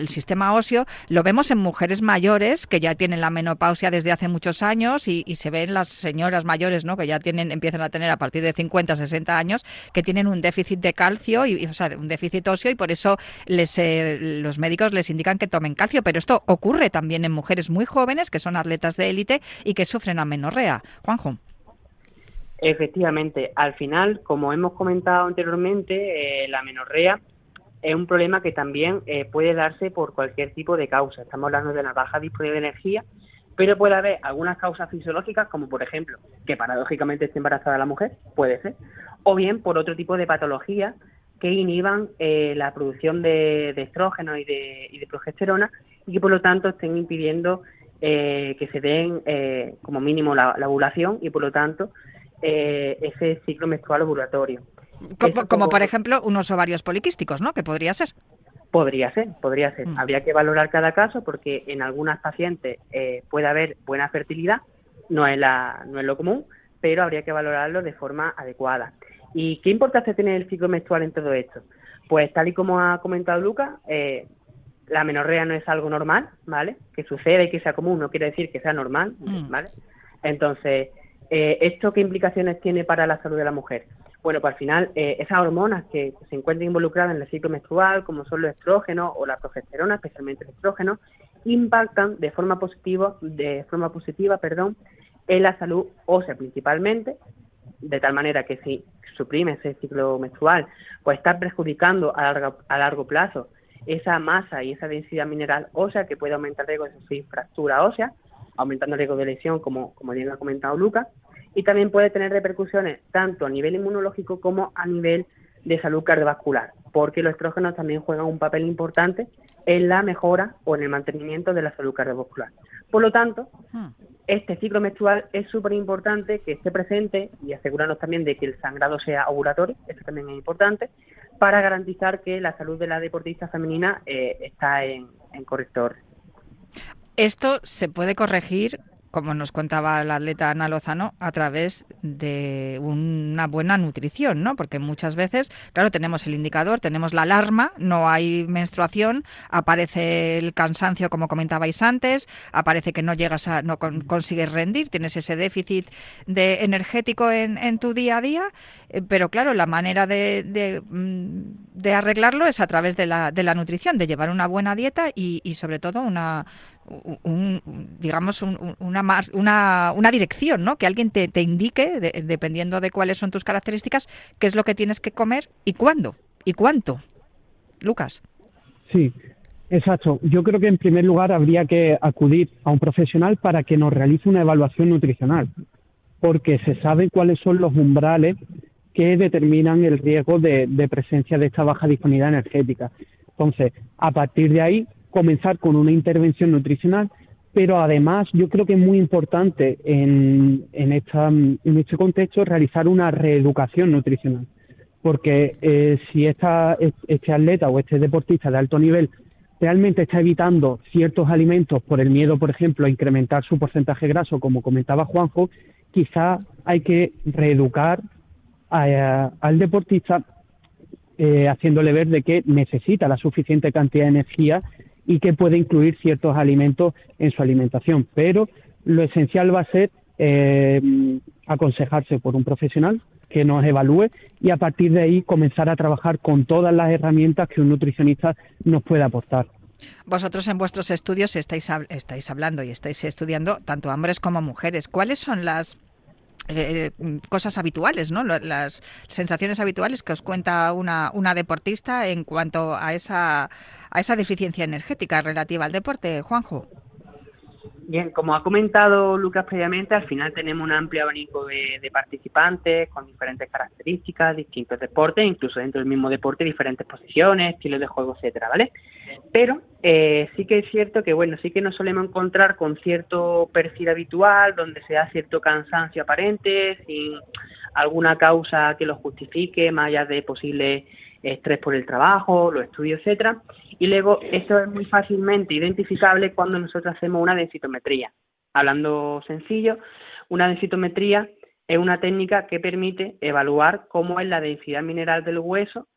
sistema 0.09 0.55
óseo, 0.55 0.87
lo 1.09 1.23
vemos 1.23 1.51
en 1.51 1.59
mujeres 1.59 2.03
mayores 2.03 2.67
que 2.67 2.81
ya 2.81 2.95
tienen 2.95 3.21
la 3.21 3.31
menopausia 3.31 3.91
desde 3.91 4.13
hace 4.13 4.29
muchos 4.29 4.63
años 4.63 5.09
y, 5.09 5.25
y 5.27 5.37
se 5.37 5.51
ven 5.51 5.75
las 5.75 5.89
señoras 5.89 6.45
mayores, 6.45 6.85
¿no? 6.85 6.97
Que 6.97 7.07
ya 7.07 7.19
tienen, 7.19 7.51
empiezan 7.53 7.81
a 7.83 7.89
tener 7.89 8.11
a 8.11 8.17
partir 8.17 8.43
de 8.43 8.53
50, 8.53 8.97
60 8.97 9.37
años, 9.37 9.65
que 9.93 10.03
tienen 10.03 10.27
un 10.27 10.41
déficit 10.41 10.81
de 10.81 10.93
calcio 10.93 11.47
y, 11.47 11.63
y, 11.63 11.67
o 11.67 11.75
sea, 11.75 11.91
un 11.97 12.09
déficit 12.09 12.47
óseo 12.49 12.71
y 12.71 12.75
por 12.75 12.91
eso 12.91 13.17
les, 13.47 13.79
eh, 13.79 14.19
los 14.21 14.59
médicos 14.59 14.93
les 14.93 15.11
indican 15.11 15.39
que 15.39 15.47
tomen 15.47 15.75
calcio. 15.75 16.03
Pero 16.03 16.19
esto 16.19 16.43
ocurre 16.47 16.91
también 16.91 17.25
en 17.25 17.33
mujeres 17.33 17.71
muy 17.71 17.85
jóvenes 17.85 18.31
que 18.31 18.39
son 18.39 18.57
atletas 18.57 18.97
de 18.97 19.11
élite 19.11 19.41
y 19.65 19.75
que 19.75 19.85
sufren 19.85 20.19
amenorrea. 20.19 20.83
Juanjo. 21.05 21.37
Efectivamente, 22.59 23.51
al 23.57 23.75
final, 23.75 24.21
como 24.23 24.53
hemos 24.53 24.75
comentado 24.75 25.27
anteriormente, 25.27 26.45
eh, 26.45 26.49
la 26.49 26.63
menorrea 26.63 27.21
es 27.83 27.95
un 27.95 28.07
problema 28.07 28.41
que 28.41 28.53
también 28.53 29.03
eh, 29.07 29.25
puede 29.25 29.53
darse 29.55 29.91
por 29.91 30.15
cualquier 30.15 30.55
tipo 30.55 30.77
de 30.77 30.87
causa. 30.87 31.23
Estamos 31.23 31.49
hablando 31.49 31.73
de 31.73 31.81
una 31.81 31.93
baja 31.93 32.21
disponibilidad 32.21 32.63
de 32.63 32.69
energía, 32.69 33.05
pero 33.57 33.77
puede 33.77 33.97
haber 33.97 34.19
algunas 34.23 34.59
causas 34.59 34.89
fisiológicas, 34.91 35.49
como 35.49 35.69
por 35.69 35.83
ejemplo 35.83 36.19
que 36.47 36.57
paradójicamente 36.57 37.25
esté 37.25 37.41
embarazada 37.41 37.79
la 37.79 37.87
mujer, 37.87 38.13
puede 38.37 38.63
ser, 38.63 38.77
o 39.25 39.35
bien 39.35 39.61
por 39.61 39.77
otro 39.77 39.97
tipo 39.97 40.17
de 40.17 40.27
patologías 40.27 40.95
que 41.43 41.51
inhiban 41.51 42.09
eh, 42.21 42.55
la 42.57 42.73
producción 42.73 43.21
de, 43.21 43.73
de 43.75 43.83
estrógeno 43.83 44.37
y 44.37 44.45
de, 44.45 44.87
y 44.93 45.01
de 45.01 45.09
progesterona 45.09 45.73
y 46.07 46.13
que 46.13 46.21
por 46.21 46.31
lo 46.31 46.41
tanto 46.41 46.69
estén 46.69 46.97
impidiendo 46.97 47.63
eh, 48.01 48.55
que 48.61 48.69
se 48.69 48.81
den 48.81 49.23
eh, 49.27 49.75
como 49.83 49.99
mínimo 50.01 50.37
la, 50.37 50.55
la 50.57 50.69
ovulación 50.69 51.19
y 51.21 51.31
por 51.31 51.43
lo 51.43 51.51
tanto 51.51 51.91
eh, 52.43 52.97
ese 53.03 53.43
ciclo 53.45 53.67
menstrual 53.67 54.03
ovulatorio. 54.03 54.61
Como, 55.01 55.09
Eso 55.19 55.35
como 55.35 55.49
como- 55.49 55.69
por 55.69 55.83
ejemplo 55.83 56.21
unos 56.23 56.49
ovarios 56.53 56.85
poliquísticos, 56.85 57.41
¿no? 57.43 57.53
Que 57.53 57.65
podría 57.65 57.93
ser. 57.93 58.11
Podría 58.71 59.11
ser, 59.13 59.31
podría 59.41 59.75
ser. 59.75 59.89
Mm. 59.89 59.99
Habría 59.99 60.23
que 60.23 60.33
valorar 60.33 60.71
cada 60.71 60.93
caso 60.93 61.25
porque 61.25 61.65
en 61.67 61.83
algunas 61.83 62.21
pacientes 62.21 62.79
eh, 62.93 63.25
puede 63.31 63.49
haber 63.49 63.77
buena 63.85 64.09
fertilidad, 64.11 64.59
no 65.09 65.27
es, 65.27 65.37
la, 65.37 65.83
no 65.89 65.99
es 65.99 66.07
lo 66.07 66.17
común, 66.17 66.45
pero 66.81 67.03
habría 67.03 67.23
que 67.23 67.33
valorarlo 67.33 67.83
de 67.83 67.95
forma 67.95 68.33
adecuada. 68.37 68.93
¿Y 69.35 69.57
qué 69.59 69.71
importancia 69.71 70.15
tiene 70.15 70.37
el 70.37 70.49
ciclo 70.49 70.69
menstrual 70.69 71.03
en 71.03 71.13
todo 71.13 71.33
esto? 71.33 71.63
Pues 72.09 72.33
tal 72.33 72.49
y 72.49 72.53
como 72.53 72.81
ha 72.81 73.01
comentado 73.01 73.41
Lucas, 73.41 73.71
eh, 73.89 74.27
la 74.89 75.05
menorrea 75.05 75.45
no 75.45 75.55
es 75.55 75.67
algo 75.69 75.89
normal, 75.89 76.29
¿vale? 76.47 76.77
Que 76.95 77.05
suceda 77.05 77.43
y 77.43 77.51
que 77.51 77.61
sea 77.61 77.73
común 77.73 77.99
no 77.99 78.11
quiere 78.11 78.27
decir 78.27 78.51
que 78.51 78.61
sea 78.61 78.73
normal, 78.73 79.15
Mm. 79.19 79.49
¿vale? 79.49 79.71
Entonces, 80.23 80.89
eh, 81.31 81.59
¿esto 81.61 81.93
qué 81.93 82.01
implicaciones 82.01 82.61
tiene 82.61 82.85
para 82.85 83.07
la 83.07 83.23
salud 83.23 83.37
de 83.37 83.45
la 83.45 83.53
mujer? 83.53 83.85
Bueno, 84.23 84.41
pues 84.41 84.53
al 84.53 84.59
final, 84.59 84.91
eh, 84.95 85.17
esas 85.19 85.39
hormonas 85.39 85.85
que 85.91 86.13
se 86.31 86.37
encuentran 86.37 86.67
involucradas 86.69 87.17
en 87.17 87.23
el 87.23 87.29
ciclo 87.29 87.51
menstrual, 87.51 88.05
como 88.05 88.25
son 88.25 88.43
los 88.43 88.53
estrógenos 88.53 89.13
o 89.17 89.27
la 89.27 89.39
progesterona, 89.39 89.97
especialmente 89.97 90.45
el 90.45 90.51
estrógeno, 90.51 90.99
impactan 91.45 92.21
de 92.21 92.31
forma 92.31 92.61
positiva, 92.61 93.17
de 93.21 93.65
forma 93.69 93.93
positiva, 93.93 94.37
perdón, 94.37 94.77
en 95.27 95.43
la 95.43 95.59
salud 95.59 95.87
ósea 96.07 96.37
principalmente, 96.37 97.17
de 97.83 98.01
tal 98.01 98.15
manera 98.15 98.45
que 98.45 98.57
si 98.59 98.85
suprime 99.17 99.53
ese 99.53 99.75
ciclo 99.75 100.19
menstrual, 100.19 100.67
pues 101.03 101.19
está 101.19 101.39
perjudicando 101.39 102.17
a 102.17 102.23
largo, 102.23 102.59
a 102.69 102.79
largo 102.79 103.07
plazo 103.07 103.49
esa 103.87 104.19
masa 104.19 104.63
y 104.63 104.73
esa 104.73 104.89
densidad 104.89 105.27
mineral 105.27 105.69
ósea 105.73 106.07
que 106.07 106.17
puede 106.17 106.35
aumentar 106.35 106.71
el 106.71 106.79
riesgo 106.79 106.87
de 107.09 107.23
fractura 107.25 107.83
ósea, 107.83 108.13
aumentando 108.57 108.95
el 108.95 108.99
riesgo 108.99 109.17
de 109.17 109.27
lesión, 109.27 109.59
como, 109.61 109.95
como 109.95 110.13
bien 110.13 110.31
ha 110.31 110.37
comentado 110.37 110.77
Lucas, 110.77 111.09
y 111.55 111.65
también 111.65 111.91
puede 111.91 112.11
tener 112.11 112.33
repercusiones 112.33 113.01
tanto 113.11 113.45
a 113.45 113.51
nivel 113.51 113.75
inmunológico 113.75 114.41
como 114.41 114.73
a 114.75 114.87
nivel 114.87 115.27
de 115.65 115.81
salud 115.81 116.03
cardiovascular, 116.03 116.73
porque 116.93 117.23
los 117.23 117.33
estrógenos 117.33 117.75
también 117.75 118.01
juegan 118.01 118.27
un 118.27 118.39
papel 118.39 118.63
importante 118.63 119.27
en 119.67 119.89
la 119.89 120.03
mejora 120.03 120.57
o 120.65 120.77
en 120.77 120.83
el 120.83 120.89
mantenimiento 120.89 121.55
de 121.55 121.63
la 121.63 121.77
salud 121.77 121.95
cardiovascular. 121.95 122.51
Por 122.93 123.03
lo 123.03 123.11
tanto, 123.11 123.49
Hmm. 123.73 123.89
este 124.27 124.57
ciclo 124.57 124.79
menstrual 124.81 125.25
es 125.33 125.49
súper 125.49 125.73
importante 125.73 126.41
que 126.41 126.53
esté 126.53 126.71
presente 126.71 127.31
y 127.43 127.55
asegurarnos 127.55 127.99
también 127.99 128.23
de 128.23 128.37
que 128.37 128.45
el 128.47 128.61
sangrado 128.61 128.99
sea 129.01 129.29
ovulatorio, 129.29 129.75
eso 129.89 130.01
también 130.05 130.29
es 130.29 130.37
importante, 130.37 130.91
para 131.39 131.63
garantizar 131.63 132.21
que 132.21 132.39
la 132.41 132.57
salud 132.59 132.79
de 132.79 132.87
la 132.87 133.01
deportista 133.01 133.49
femenina 133.49 134.03
eh, 134.05 134.37
está 134.43 134.85
en, 134.85 135.09
en 135.33 135.45
correcto 135.45 135.85
orden. 135.85 136.03
Esto 137.17 137.61
se 137.63 137.89
puede 137.89 138.15
corregir, 138.15 138.79
como 139.13 139.35
nos 139.35 139.53
contaba 139.53 140.03
la 140.03 140.17
atleta 140.17 140.51
Ana 140.51 140.69
Lozano, 140.69 141.15
a 141.21 141.31
través 141.31 141.85
de 142.03 142.81
una 142.83 143.47
buena 143.47 143.79
nutrición, 143.79 144.43
¿no? 144.43 144.57
Porque 144.57 144.81
muchas 144.81 145.15
veces, 145.15 145.53
claro, 145.75 145.91
tenemos 145.93 146.27
el 146.27 146.35
indicador, 146.35 146.81
tenemos 146.81 147.13
la 147.15 147.23
alarma, 147.23 147.73
no 147.79 148.09
hay 148.09 148.45
menstruación, 148.49 149.23
aparece 149.51 150.39
el 150.39 150.55
cansancio, 150.55 151.11
como 151.11 151.29
comentabais 151.29 151.83
antes, 151.83 152.27
aparece 152.53 152.93
que 152.93 153.03
no 153.03 153.15
llegas 153.15 153.47
a, 153.49 153.63
no 153.63 153.79
con- 153.79 154.01
consigues 154.01 154.51
rendir, 154.51 154.89
tienes 154.89 155.17
ese 155.17 155.37
déficit 155.37 155.89
de 156.27 156.65
energético 156.65 157.31
en, 157.31 157.59
en 157.59 157.79
tu 157.79 157.93
día 157.95 158.17
a 158.17 158.21
día, 158.23 158.45
eh, 158.89 159.03
pero 159.07 159.29
claro, 159.29 159.53
la 159.53 159.67
manera 159.67 160.07
de, 160.07 160.83
mm, 160.89 161.41
de 161.75 161.95
arreglarlo 161.95 162.47
es 162.47 162.61
a 162.61 162.67
través 162.67 162.97
de 162.97 163.07
la, 163.07 163.31
de 163.31 163.43
la 163.43 163.55
nutrición, 163.55 163.99
de 163.99 164.07
llevar 164.07 164.31
una 164.31 164.47
buena 164.47 164.75
dieta 164.75 165.11
y 165.15 165.55
sobre 165.55 165.79
todo 165.79 166.01
una 166.01 166.47
un- 167.23 167.61
digamos 168.01 168.43
un- 168.43 168.59
un- 168.61 168.77
una, 168.81 169.03
una 169.33 169.93
una 169.97 170.11
dirección, 170.11 170.65
¿no? 170.65 170.77
Que 170.77 170.87
alguien 170.87 171.11
te, 171.11 171.29
te 171.29 171.43
indique, 171.43 172.01
de- 172.01 172.23
dependiendo 172.25 172.81
de 172.81 172.91
cuáles 172.91 173.19
son 173.19 173.31
tus 173.31 173.45
características, 173.45 174.09
qué 174.39 174.47
es 174.47 174.55
lo 174.55 174.65
que 174.65 174.75
tienes 174.75 175.01
que 175.01 175.11
comer 175.13 175.49
y 175.65 175.75
cuándo 175.75 176.15
y 176.45 176.53
cuánto. 176.55 176.99
Lucas. 177.81 178.23
Sí, 178.93 179.13
exacto. 179.71 180.21
Yo 180.23 180.43
creo 180.43 180.61
que 180.61 180.69
en 180.69 180.79
primer 180.79 181.05
lugar 181.05 181.33
habría 181.33 181.65
que 181.65 181.97
acudir 182.01 182.51
a 182.65 182.71
un 182.71 182.79
profesional 182.79 183.37
para 183.39 183.63
que 183.63 183.77
nos 183.77 183.93
realice 183.93 184.29
una 184.29 184.43
evaluación 184.43 184.91
nutricional, 184.91 185.49
porque 186.21 186.59
se 186.65 186.75
sabe 186.83 187.11
cuáles 187.11 187.39
son 187.41 187.59
los 187.59 187.75
umbrales 187.75 188.37
que 188.95 189.17
determinan 189.17 189.85
el 189.85 189.99
riesgo 189.99 190.39
de, 190.39 190.67
de 190.69 190.89
presencia 190.89 191.39
de 191.39 191.47
esta 191.47 191.65
baja 191.65 191.87
disponibilidad 191.87 192.29
energética. 192.29 192.91
Entonces, 193.31 193.73
a 193.99 194.11
partir 194.11 194.53
de 194.53 194.61
ahí, 194.61 194.87
comenzar 195.13 195.59
con 195.59 195.77
una 195.77 195.93
intervención 195.93 196.51
nutricional, 196.51 197.09
pero 197.53 197.79
además 197.81 198.27
yo 198.33 198.49
creo 198.49 198.67
que 198.67 198.73
es 198.73 198.79
muy 198.81 198.99
importante 198.99 199.79
en, 199.85 200.65
en, 200.73 200.93
esta, 200.93 201.29
en 201.29 201.61
este 201.79 201.97
contexto 201.97 202.45
realizar 202.45 202.89
una 202.89 203.13
reeducación 203.13 203.93
nutricional 203.93 204.47
porque 205.03 205.57
eh, 205.63 205.99
si 206.13 206.27
esta, 206.27 206.79
este 207.09 207.33
atleta 207.33 207.69
o 207.69 207.79
este 207.81 207.99
deportista 207.99 208.51
de 208.53 208.59
alto 208.59 208.79
nivel 208.79 209.11
realmente 209.61 210.03
está 210.03 210.21
evitando 210.21 210.79
ciertos 210.93 211.29
alimentos 211.29 211.83
por 211.83 212.01
el 212.01 212.09
miedo, 212.11 212.39
por 212.39 212.51
ejemplo, 212.51 212.87
a 212.87 212.91
incrementar 212.91 213.45
su 213.45 213.59
porcentaje 213.59 214.07
graso, 214.07 214.39
como 214.41 214.63
comentaba 214.63 215.05
Juanjo, 215.05 215.51
quizá 215.91 216.39
hay 216.65 216.81
que 216.83 217.13
reeducar 217.27 218.01
a- 218.71 219.33
al 219.41 219.59
deportista 219.59 220.23
eh, 221.19 221.49
haciéndole 221.49 221.93
ver 221.93 222.09
de 222.09 222.23
que 222.23 222.43
necesita 222.47 223.07
la 223.09 223.17
suficiente 223.17 223.71
cantidad 223.73 224.05
de 224.05 224.11
energía 224.11 224.63
y 225.07 225.19
que 225.19 225.33
puede 225.33 225.57
incluir 225.57 225.99
ciertos 226.01 226.37
alimentos 226.37 226.95
en 227.19 227.31
su 227.31 227.43
alimentación. 227.43 228.07
Pero 228.15 228.49
lo 228.85 229.03
esencial 229.03 229.55
va 229.55 229.61
a 229.61 229.71
ser 229.71 229.91
eh, 230.19 230.81
aconsejarse 231.47 232.19
por 232.19 232.37
un 232.37 232.45
profesional 232.45 233.01
que 233.29 233.45
nos 233.45 233.65
evalúe 233.65 234.09
y 234.41 234.51
a 234.51 234.57
partir 234.57 234.93
de 234.93 235.03
ahí 235.03 235.23
comenzar 235.23 235.69
a 235.69 235.77
trabajar 235.77 236.19
con 236.19 236.45
todas 236.45 236.75
las 236.75 236.91
herramientas 236.91 237.49
que 237.49 237.61
un 237.61 237.71
nutricionista 237.71 238.37
nos 238.65 238.83
puede 238.83 239.03
aportar. 239.03 239.47
Vosotros 240.07 240.47
en 240.49 240.59
vuestros 240.59 240.91
estudios 240.91 241.35
estáis, 241.35 241.69
estáis 241.89 242.31
hablando 242.31 242.63
y 242.63 242.71
estáis 242.71 243.03
estudiando 243.05 243.59
tanto 243.65 243.89
hombres 243.89 244.21
como 244.21 244.43
mujeres. 244.43 244.87
¿Cuáles 244.87 245.19
son 245.19 245.45
las 245.45 245.81
eh, 246.49 246.91
eh, 246.99 247.21
cosas 247.29 247.57
habituales, 247.59 248.11
¿no? 248.11 248.25
Las 248.25 248.83
sensaciones 249.09 249.61
habituales 249.61 250.03
que 250.03 250.13
os 250.13 250.23
cuenta 250.23 250.73
una, 250.73 251.11
una 251.15 251.35
deportista 251.35 252.09
en 252.09 252.25
cuanto 252.25 252.75
a 252.75 252.95
esa, 252.95 253.51
a 253.91 254.01
esa 254.01 254.17
deficiencia 254.17 254.65
energética 254.65 255.23
relativa 255.23 255.65
al 255.65 255.73
deporte, 255.73 256.21
Juanjo? 256.23 256.69
Bien, 257.87 258.11
como 258.11 258.35
ha 258.35 258.43
comentado 258.43 259.17
Lucas 259.17 259.45
previamente, 259.45 259.95
al 259.95 260.07
final 260.07 260.33
tenemos 260.33 260.65
un 260.65 260.73
amplio 260.73 261.03
abanico 261.03 261.45
de, 261.47 261.79
de, 261.81 261.91
participantes 261.91 262.89
con 262.89 263.07
diferentes 263.07 263.51
características, 263.51 264.37
distintos 264.37 264.81
deportes, 264.81 265.25
incluso 265.25 265.61
dentro 265.61 265.81
del 265.81 265.89
mismo 265.89 266.09
deporte 266.09 266.45
diferentes 266.45 266.87
posiciones, 266.87 267.55
estilos 267.55 267.81
de 267.81 267.87
juego, 267.87 268.15
etcétera, 268.17 268.49
¿vale? 268.49 268.73
Pero 269.33 269.61
eh, 269.83 270.29
sí 270.37 270.47
que 270.47 270.59
es 270.59 270.71
cierto 270.71 271.03
que, 271.03 271.13
bueno, 271.13 271.37
sí 271.43 271.51
que 271.51 271.61
nos 271.61 271.77
solemos 271.77 272.05
encontrar 272.05 272.57
con 272.57 272.77
cierto 272.79 273.51
perfil 273.53 273.89
habitual, 273.89 274.55
donde 274.55 274.83
se 274.83 274.95
da 274.95 275.11
cierto 275.11 275.41
cansancio 275.41 276.03
aparente, 276.03 276.79
sin 276.87 277.19
alguna 277.75 278.17
causa 278.17 278.77
que 278.79 278.87
lo 278.87 278.97
justifique, 278.97 279.73
más 279.73 279.89
allá 279.89 280.05
de 280.05 280.23
posible 280.23 280.87
estrés 281.23 281.59
por 281.59 281.75
el 281.75 281.87
trabajo, 281.87 282.51
los 282.51 282.65
estudios, 282.65 283.01
etcétera. 283.01 283.43
Y 283.79 283.87
luego 283.87 284.21
eso 284.23 284.59
es 284.59 284.69
muy 284.69 284.85
fácilmente 284.85 285.55
identificable 285.55 286.35
cuando 286.35 286.59
nosotros 286.59 286.95
hacemos 286.97 287.23
una 287.23 287.35
densitometría. 287.35 288.13
Hablando 288.53 289.23
sencillo, 289.27 289.79
una 290.29 290.49
densitometría 290.49 291.29
es 291.69 291.79
una 291.79 292.01
técnica 292.01 292.47
que 292.47 292.61
permite 292.61 293.17
evaluar 293.21 293.87
cómo 293.89 294.21
es 294.21 294.27
la 294.27 294.41
densidad 294.41 294.83
mineral 294.83 295.25
del 295.25 295.39
hueso 295.39 295.89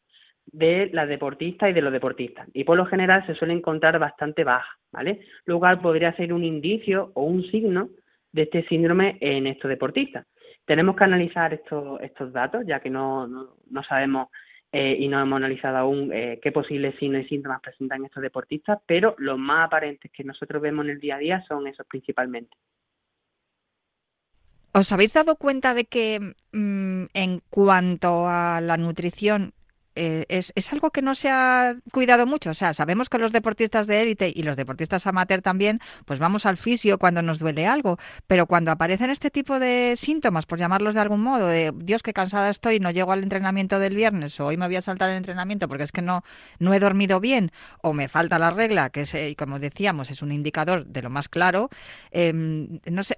de 0.45 0.89
las 0.93 1.09
deportistas 1.09 1.69
y 1.69 1.73
de 1.73 1.81
los 1.81 1.91
deportistas. 1.91 2.47
Y 2.53 2.63
por 2.63 2.77
lo 2.77 2.85
general 2.85 3.25
se 3.25 3.35
suele 3.35 3.53
encontrar 3.53 3.97
bastante 3.97 4.43
baja, 4.43 4.77
¿vale? 4.91 5.21
Lo 5.45 5.59
podría 5.81 6.13
ser 6.13 6.31
un 6.31 6.43
indicio 6.43 7.11
o 7.15 7.23
un 7.23 7.43
signo 7.49 7.89
de 8.31 8.43
este 8.43 8.63
síndrome 8.67 9.17
en 9.21 9.47
estos 9.47 9.69
deportistas. 9.69 10.27
Tenemos 10.65 10.95
que 10.95 11.03
analizar 11.03 11.53
estos, 11.53 12.31
datos, 12.31 12.63
ya 12.65 12.79
que 12.79 12.89
no, 12.89 13.27
no 13.27 13.83
sabemos 13.83 14.29
eh, 14.77 14.97
y 14.99 15.07
no 15.07 15.21
hemos 15.21 15.37
analizado 15.37 15.77
aún 15.77 16.11
eh, 16.11 16.37
qué 16.43 16.51
posibles 16.51 16.99
signos 16.99 17.23
y 17.23 17.29
síntomas 17.29 17.61
presentan 17.61 18.03
estos 18.03 18.21
deportistas, 18.21 18.77
pero 18.85 19.15
los 19.19 19.39
más 19.39 19.67
aparentes 19.67 20.11
que 20.11 20.25
nosotros 20.25 20.61
vemos 20.61 20.83
en 20.83 20.91
el 20.91 20.99
día 20.99 21.15
a 21.15 21.19
día 21.19 21.45
son 21.47 21.65
esos 21.65 21.87
principalmente. 21.87 22.57
¿Os 24.73 24.91
habéis 24.91 25.13
dado 25.13 25.37
cuenta 25.37 25.73
de 25.73 25.85
que 25.85 26.19
mm, 26.51 27.05
en 27.13 27.41
cuanto 27.49 28.27
a 28.27 28.59
la 28.59 28.75
nutrición 28.75 29.53
eh, 29.95 30.25
es, 30.29 30.51
es, 30.55 30.71
algo 30.73 30.91
que 30.91 31.01
no 31.01 31.15
se 31.15 31.29
ha 31.29 31.75
cuidado 31.91 32.25
mucho. 32.25 32.49
O 32.51 32.53
sea, 32.53 32.73
sabemos 32.73 33.09
que 33.09 33.17
los 33.17 33.31
deportistas 33.31 33.87
de 33.87 34.01
élite 34.01 34.31
y 34.33 34.43
los 34.43 34.57
deportistas 34.57 35.07
amateur 35.07 35.41
también, 35.41 35.79
pues 36.05 36.19
vamos 36.19 36.45
al 36.45 36.57
fisio 36.57 36.97
cuando 36.97 37.21
nos 37.21 37.39
duele 37.39 37.65
algo, 37.67 37.97
pero 38.27 38.45
cuando 38.45 38.71
aparecen 38.71 39.09
este 39.09 39.31
tipo 39.31 39.59
de 39.59 39.93
síntomas, 39.95 40.45
por 40.45 40.59
llamarlos 40.59 40.95
de 40.95 41.01
algún 41.01 41.21
modo, 41.21 41.47
de 41.47 41.71
Dios, 41.75 42.03
qué 42.03 42.13
cansada 42.13 42.49
estoy, 42.49 42.79
no 42.79 42.91
llego 42.91 43.11
al 43.11 43.23
entrenamiento 43.23 43.79
del 43.79 43.95
viernes, 43.95 44.39
o 44.39 44.47
hoy 44.47 44.57
me 44.57 44.67
voy 44.67 44.75
a 44.75 44.81
saltar 44.81 45.09
el 45.09 45.17
entrenamiento 45.17 45.67
porque 45.67 45.83
es 45.83 45.91
que 45.91 46.01
no, 46.01 46.23
no 46.59 46.73
he 46.73 46.79
dormido 46.79 47.19
bien, 47.19 47.51
o 47.81 47.93
me 47.93 48.07
falta 48.07 48.39
la 48.39 48.51
regla, 48.51 48.89
que 48.89 49.01
es, 49.01 49.13
eh, 49.13 49.35
como 49.37 49.59
decíamos, 49.59 50.11
es 50.11 50.21
un 50.21 50.31
indicador 50.31 50.85
de 50.85 51.01
lo 51.01 51.09
más 51.09 51.29
claro. 51.29 51.69
Eh, 52.11 52.33
no 52.33 53.03
sé, 53.03 53.15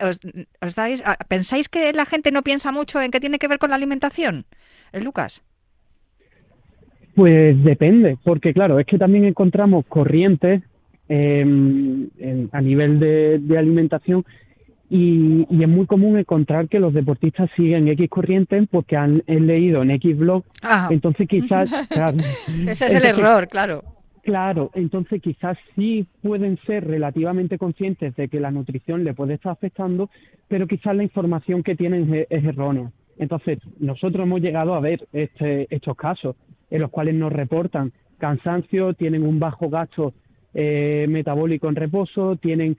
os, 0.62 0.76
dais, 0.76 1.02
ah, 1.06 1.18
¿pensáis 1.28 1.70
que 1.70 1.94
la 1.94 2.06
gente 2.06 2.32
no 2.32 2.44
piensa 2.44 2.72
mucho 2.72 3.02
en 3.02 3.12
qué 3.12 3.20
tiene 3.20 3.40
que 3.40 3.48
ver 3.48 3.60
con 3.60 3.70
la 3.70 3.76
alimentación? 3.76 4.46
¿El 4.92 5.04
Lucas? 5.04 5.44
Pues 7.18 7.64
depende, 7.64 8.16
porque 8.24 8.54
claro, 8.54 8.78
es 8.78 8.86
que 8.86 9.00
también 9.00 9.26
encontramos 9.26 9.88
corrientes 9.88 10.62
eh, 11.10 11.40
en, 11.42 12.50
a 12.52 12.62
nivel 12.62 13.00
de, 13.00 13.40
de 13.40 13.58
alimentación 13.58 14.24
y, 14.88 15.48
y, 15.50 15.64
es 15.64 15.68
muy 15.68 15.88
común 15.88 16.20
encontrar 16.20 16.70
que 16.70 16.80
los 16.80 16.94
deportistas 16.94 17.50
siguen 17.56 17.88
X 17.88 18.08
corrientes 18.08 18.68
porque 18.70 18.98
han, 18.98 19.24
han 19.28 19.48
leído 19.48 19.82
en 19.82 19.90
X 19.90 20.16
blog, 20.16 20.44
Ah. 20.62 20.90
entonces 20.92 21.28
quizás... 21.28 21.68
claro, 21.90 22.18
Ese 22.68 22.86
es 22.86 22.94
el 22.94 23.06
error, 23.06 23.48
claro. 23.48 23.84
Claro, 24.22 24.70
entonces 24.76 25.20
quizás 25.20 25.58
sí 25.76 26.06
pueden 26.22 26.60
ser 26.68 26.86
relativamente 26.86 27.58
conscientes 27.58 28.16
de 28.16 28.28
que 28.28 28.40
la 28.40 28.52
nutrición 28.52 29.04
le 29.04 29.16
puede 29.16 29.34
estar 29.34 29.54
afectando, 29.54 30.12
pero 30.48 30.68
quizás 30.68 30.96
la 30.96 31.02
información 31.02 31.64
que 31.64 31.76
tienen 31.76 32.14
es, 32.14 32.28
es 32.30 32.44
errónea. 32.44 32.92
Entonces, 33.18 33.58
nosotros 33.80 34.24
hemos 34.24 34.40
llegado 34.40 34.76
a 34.76 34.80
ver 34.82 35.08
este, 35.12 35.66
estos 35.74 35.98
casos 35.98 36.36
en 36.70 36.82
los 36.82 36.92
cuales 36.92 37.16
nos 37.16 37.32
reportan 37.32 37.92
cansancio, 38.18 38.94
tienen 38.94 39.24
un 39.24 39.40
bajo 39.40 39.70
gasto 39.70 40.14
eh, 40.54 41.06
metabólico 41.10 41.70
en 41.70 41.76
reposo, 41.76 42.36
tienen 42.36 42.78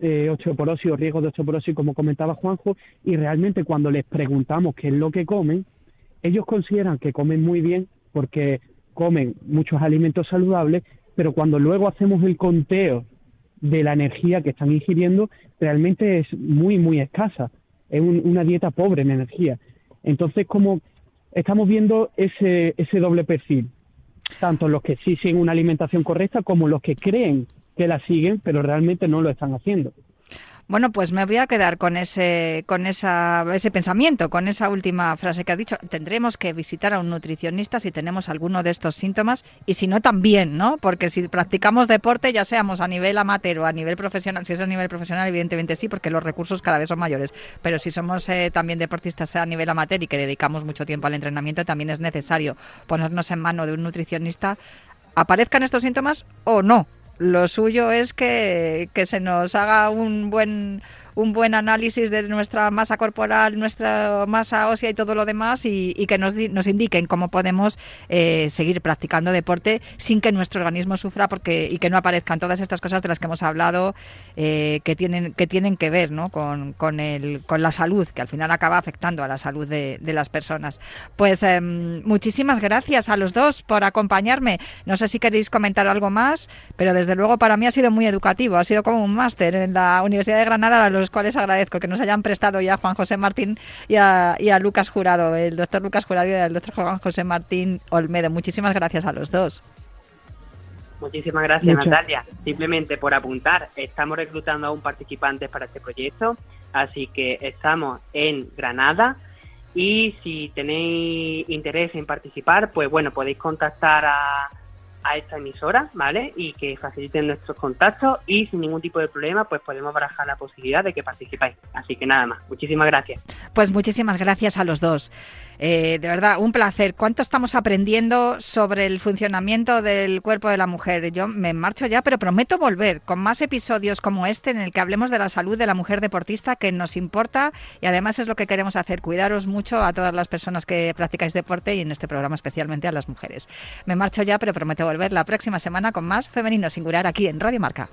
eh, 0.00 0.30
osteoporosis 0.30 0.90
o 0.90 0.96
riesgo 0.96 1.20
de 1.20 1.28
osteoporosis, 1.28 1.74
como 1.74 1.94
comentaba 1.94 2.34
Juanjo, 2.34 2.76
y 3.04 3.16
realmente 3.16 3.64
cuando 3.64 3.90
les 3.90 4.04
preguntamos 4.04 4.74
qué 4.74 4.88
es 4.88 4.94
lo 4.94 5.10
que 5.10 5.26
comen, 5.26 5.66
ellos 6.22 6.46
consideran 6.46 6.98
que 6.98 7.12
comen 7.12 7.42
muy 7.42 7.60
bien 7.60 7.88
porque 8.12 8.60
comen 8.94 9.34
muchos 9.46 9.82
alimentos 9.82 10.26
saludables, 10.28 10.82
pero 11.14 11.32
cuando 11.32 11.58
luego 11.58 11.88
hacemos 11.88 12.22
el 12.24 12.36
conteo 12.36 13.04
de 13.60 13.82
la 13.82 13.92
energía 13.92 14.40
que 14.40 14.50
están 14.50 14.72
ingiriendo, 14.72 15.28
realmente 15.60 16.20
es 16.20 16.32
muy, 16.32 16.78
muy 16.78 17.00
escasa. 17.00 17.50
Es 17.90 18.00
un, 18.00 18.22
una 18.24 18.44
dieta 18.44 18.70
pobre 18.70 19.02
en 19.02 19.10
energía. 19.10 19.58
Entonces, 20.02 20.46
como 20.46 20.80
estamos 21.36 21.68
viendo 21.68 22.10
ese, 22.16 22.74
ese 22.78 22.98
doble 22.98 23.22
perfil, 23.22 23.68
tanto 24.40 24.68
los 24.68 24.82
que 24.82 24.96
sí 24.96 25.16
siguen 25.16 25.36
una 25.36 25.52
alimentación 25.52 26.02
correcta 26.02 26.42
como 26.42 26.66
los 26.66 26.80
que 26.80 26.96
creen 26.96 27.46
que 27.76 27.86
la 27.86 28.00
siguen, 28.06 28.40
pero 28.42 28.62
realmente 28.62 29.06
no 29.06 29.20
lo 29.20 29.28
están 29.28 29.52
haciendo. 29.52 29.92
Bueno, 30.68 30.90
pues 30.90 31.12
me 31.12 31.24
voy 31.26 31.36
a 31.36 31.46
quedar 31.46 31.78
con 31.78 31.96
ese, 31.96 32.64
con 32.66 32.86
esa, 32.86 33.44
ese 33.54 33.70
pensamiento, 33.70 34.30
con 34.30 34.48
esa 34.48 34.68
última 34.68 35.16
frase 35.16 35.44
que 35.44 35.52
has 35.52 35.58
dicho. 35.58 35.76
Tendremos 35.90 36.36
que 36.36 36.52
visitar 36.52 36.92
a 36.92 36.98
un 36.98 37.08
nutricionista 37.08 37.78
si 37.78 37.92
tenemos 37.92 38.28
alguno 38.28 38.64
de 38.64 38.70
estos 38.70 38.96
síntomas 38.96 39.44
y 39.64 39.74
si 39.74 39.86
no 39.86 40.00
también, 40.00 40.56
¿no? 40.56 40.76
Porque 40.78 41.08
si 41.08 41.28
practicamos 41.28 41.86
deporte, 41.86 42.32
ya 42.32 42.44
seamos 42.44 42.80
a 42.80 42.88
nivel 42.88 43.16
amateur 43.16 43.60
o 43.60 43.64
a 43.64 43.72
nivel 43.72 43.96
profesional, 43.96 44.44
si 44.44 44.54
es 44.54 44.60
a 44.60 44.66
nivel 44.66 44.88
profesional, 44.88 45.28
evidentemente 45.28 45.76
sí, 45.76 45.88
porque 45.88 46.10
los 46.10 46.24
recursos 46.24 46.62
cada 46.62 46.78
vez 46.78 46.88
son 46.88 46.98
mayores. 46.98 47.32
Pero 47.62 47.78
si 47.78 47.92
somos 47.92 48.28
eh, 48.28 48.50
también 48.52 48.80
deportistas 48.80 49.36
a 49.36 49.46
nivel 49.46 49.68
amateur 49.68 50.02
y 50.02 50.08
que 50.08 50.18
dedicamos 50.18 50.64
mucho 50.64 50.84
tiempo 50.84 51.06
al 51.06 51.14
entrenamiento, 51.14 51.64
también 51.64 51.90
es 51.90 52.00
necesario 52.00 52.56
ponernos 52.88 53.30
en 53.30 53.38
mano 53.38 53.66
de 53.66 53.72
un 53.72 53.84
nutricionista, 53.84 54.58
aparezcan 55.14 55.62
estos 55.62 55.82
síntomas 55.82 56.26
o 56.42 56.62
no 56.62 56.88
lo 57.18 57.48
suyo 57.48 57.90
es 57.90 58.12
que, 58.12 58.88
que, 58.92 59.06
se 59.06 59.20
nos 59.20 59.54
haga 59.54 59.90
un 59.90 60.30
buen 60.30 60.82
un 61.16 61.32
buen 61.32 61.54
análisis 61.54 62.10
de 62.10 62.22
nuestra 62.22 62.70
masa 62.70 62.96
corporal, 62.96 63.58
nuestra 63.58 64.24
masa 64.28 64.68
ósea 64.68 64.90
y 64.90 64.94
todo 64.94 65.14
lo 65.14 65.24
demás 65.24 65.64
y, 65.64 65.94
que 66.06 66.18
nos, 66.18 66.34
nos, 66.34 66.66
indiquen 66.66 67.06
cómo 67.06 67.28
podemos 67.28 67.78
eh, 68.08 68.48
seguir 68.50 68.80
practicando 68.82 69.32
deporte 69.32 69.80
sin 69.96 70.20
que 70.20 70.30
nuestro 70.30 70.60
organismo 70.60 70.96
sufra 70.96 71.28
porque 71.28 71.68
y 71.70 71.78
que 71.78 71.90
no 71.90 71.96
aparezcan 71.96 72.38
todas 72.38 72.60
estas 72.60 72.80
cosas 72.80 73.02
de 73.02 73.08
las 73.08 73.18
que 73.18 73.26
hemos 73.26 73.42
hablado 73.42 73.94
eh, 74.36 74.80
que 74.84 74.94
tienen 74.94 75.32
que 75.32 75.46
tienen 75.46 75.76
que 75.76 75.90
ver 75.90 76.10
¿no? 76.10 76.28
con, 76.28 76.74
con, 76.74 77.00
el, 77.00 77.42
con 77.46 77.62
la 77.62 77.72
salud, 77.72 78.06
que 78.08 78.20
al 78.20 78.28
final 78.28 78.50
acaba 78.50 78.76
afectando 78.76 79.24
a 79.24 79.28
la 79.28 79.38
salud 79.38 79.66
de, 79.66 79.98
las 80.02 80.28
personas. 80.28 80.80
Pues 81.16 81.42
eh, 81.42 81.60
muchísimas 81.60 82.60
gracias 82.60 83.08
a 83.08 83.16
los 83.16 83.32
dos 83.32 83.62
por 83.62 83.84
acompañarme. 83.84 84.58
No 84.84 84.96
sé 84.96 85.08
si 85.08 85.18
queréis 85.18 85.50
comentar 85.50 85.86
algo 85.86 86.10
más, 86.10 86.48
pero 86.76 86.94
desde 86.94 87.14
luego 87.14 87.38
para 87.38 87.56
mí 87.56 87.66
ha 87.66 87.70
sido 87.70 87.90
muy 87.90 88.06
educativo, 88.06 88.56
ha 88.56 88.64
sido 88.64 88.82
como 88.82 89.02
un 89.04 89.14
máster 89.14 89.56
en 89.56 89.74
la 89.74 90.02
Universidad 90.02 90.38
de 90.38 90.44
Granada 90.44 90.84
a 90.84 90.90
los 90.90 91.05
cuales 91.10 91.36
agradezco 91.36 91.80
que 91.80 91.88
nos 91.88 92.00
hayan 92.00 92.22
prestado 92.22 92.60
ya 92.60 92.76
Juan 92.76 92.94
José 92.94 93.16
Martín 93.16 93.58
y 93.88 93.96
a, 93.96 94.36
y 94.38 94.50
a 94.50 94.58
Lucas 94.58 94.88
Jurado, 94.88 95.34
el 95.34 95.56
doctor 95.56 95.82
Lucas 95.82 96.04
Jurado 96.04 96.28
y 96.28 96.32
el 96.32 96.52
doctor 96.52 96.74
Juan 96.74 96.98
José 96.98 97.24
Martín 97.24 97.80
Olmedo. 97.90 98.30
Muchísimas 98.30 98.74
gracias 98.74 99.04
a 99.04 99.12
los 99.12 99.30
dos. 99.30 99.62
Muchísimas 101.00 101.42
gracias. 101.42 101.76
Natalia. 101.76 102.24
Simplemente 102.44 102.96
por 102.96 103.12
apuntar, 103.12 103.68
estamos 103.76 104.16
reclutando 104.16 104.66
aún 104.66 104.80
participantes 104.80 105.48
para 105.50 105.66
este 105.66 105.80
proyecto, 105.80 106.36
así 106.72 107.08
que 107.08 107.38
estamos 107.42 108.00
en 108.12 108.48
Granada 108.56 109.16
y 109.74 110.16
si 110.22 110.50
tenéis 110.54 111.48
interés 111.50 111.94
en 111.94 112.06
participar, 112.06 112.72
pues 112.72 112.90
bueno, 112.90 113.10
podéis 113.10 113.36
contactar 113.36 114.06
a 114.06 114.48
a 115.06 115.16
esta 115.16 115.36
emisora, 115.36 115.90
¿vale? 115.94 116.32
Y 116.36 116.52
que 116.54 116.76
faciliten 116.76 117.28
nuestros 117.28 117.56
contactos 117.56 118.18
y 118.26 118.46
sin 118.46 118.60
ningún 118.60 118.80
tipo 118.80 118.98
de 118.98 119.08
problema, 119.08 119.44
pues 119.44 119.62
podemos 119.62 119.92
barajar 119.94 120.26
la 120.26 120.36
posibilidad 120.36 120.82
de 120.82 120.92
que 120.92 121.02
participáis. 121.02 121.56
Así 121.72 121.96
que 121.96 122.06
nada 122.06 122.26
más, 122.26 122.38
muchísimas 122.48 122.86
gracias. 122.86 123.22
Pues 123.54 123.70
muchísimas 123.70 124.18
gracias 124.18 124.56
a 124.56 124.64
los 124.64 124.80
dos. 124.80 125.12
Eh, 125.58 125.98
de 126.00 126.08
verdad, 126.08 126.38
un 126.38 126.52
placer. 126.52 126.94
¿Cuánto 126.94 127.22
estamos 127.22 127.54
aprendiendo 127.54 128.40
sobre 128.40 128.86
el 128.86 129.00
funcionamiento 129.00 129.82
del 129.82 130.22
cuerpo 130.22 130.48
de 130.48 130.56
la 130.56 130.66
mujer? 130.66 131.12
Yo 131.12 131.28
me 131.28 131.52
marcho 131.52 131.86
ya, 131.86 132.02
pero 132.02 132.18
prometo 132.18 132.58
volver 132.58 133.00
con 133.00 133.18
más 133.18 133.40
episodios 133.40 134.00
como 134.00 134.26
este 134.26 134.50
en 134.50 134.60
el 134.60 134.72
que 134.72 134.80
hablemos 134.80 135.10
de 135.10 135.18
la 135.18 135.28
salud 135.28 135.56
de 135.56 135.66
la 135.66 135.74
mujer 135.74 136.00
deportista 136.00 136.56
que 136.56 136.72
nos 136.72 136.96
importa 136.96 137.52
y 137.80 137.86
además 137.86 138.18
es 138.18 138.26
lo 138.26 138.36
que 138.36 138.46
queremos 138.46 138.76
hacer, 138.76 139.00
cuidaros 139.00 139.46
mucho 139.46 139.82
a 139.82 139.92
todas 139.92 140.14
las 140.14 140.28
personas 140.28 140.66
que 140.66 140.92
practicáis 140.96 141.32
deporte 141.32 141.74
y 141.74 141.80
en 141.80 141.92
este 141.92 142.08
programa 142.08 142.34
especialmente 142.34 142.88
a 142.88 142.92
las 142.92 143.08
mujeres. 143.08 143.48
Me 143.84 143.96
marcho 143.96 144.22
ya, 144.22 144.38
pero 144.38 144.52
prometo 144.52 144.84
volver 144.84 145.12
la 145.12 145.24
próxima 145.24 145.58
semana 145.58 145.92
con 145.92 146.04
más 146.04 146.28
Femenino 146.28 146.70
Singular 146.70 147.06
aquí 147.06 147.26
en 147.26 147.40
Radio 147.40 147.60
Marca. 147.60 147.88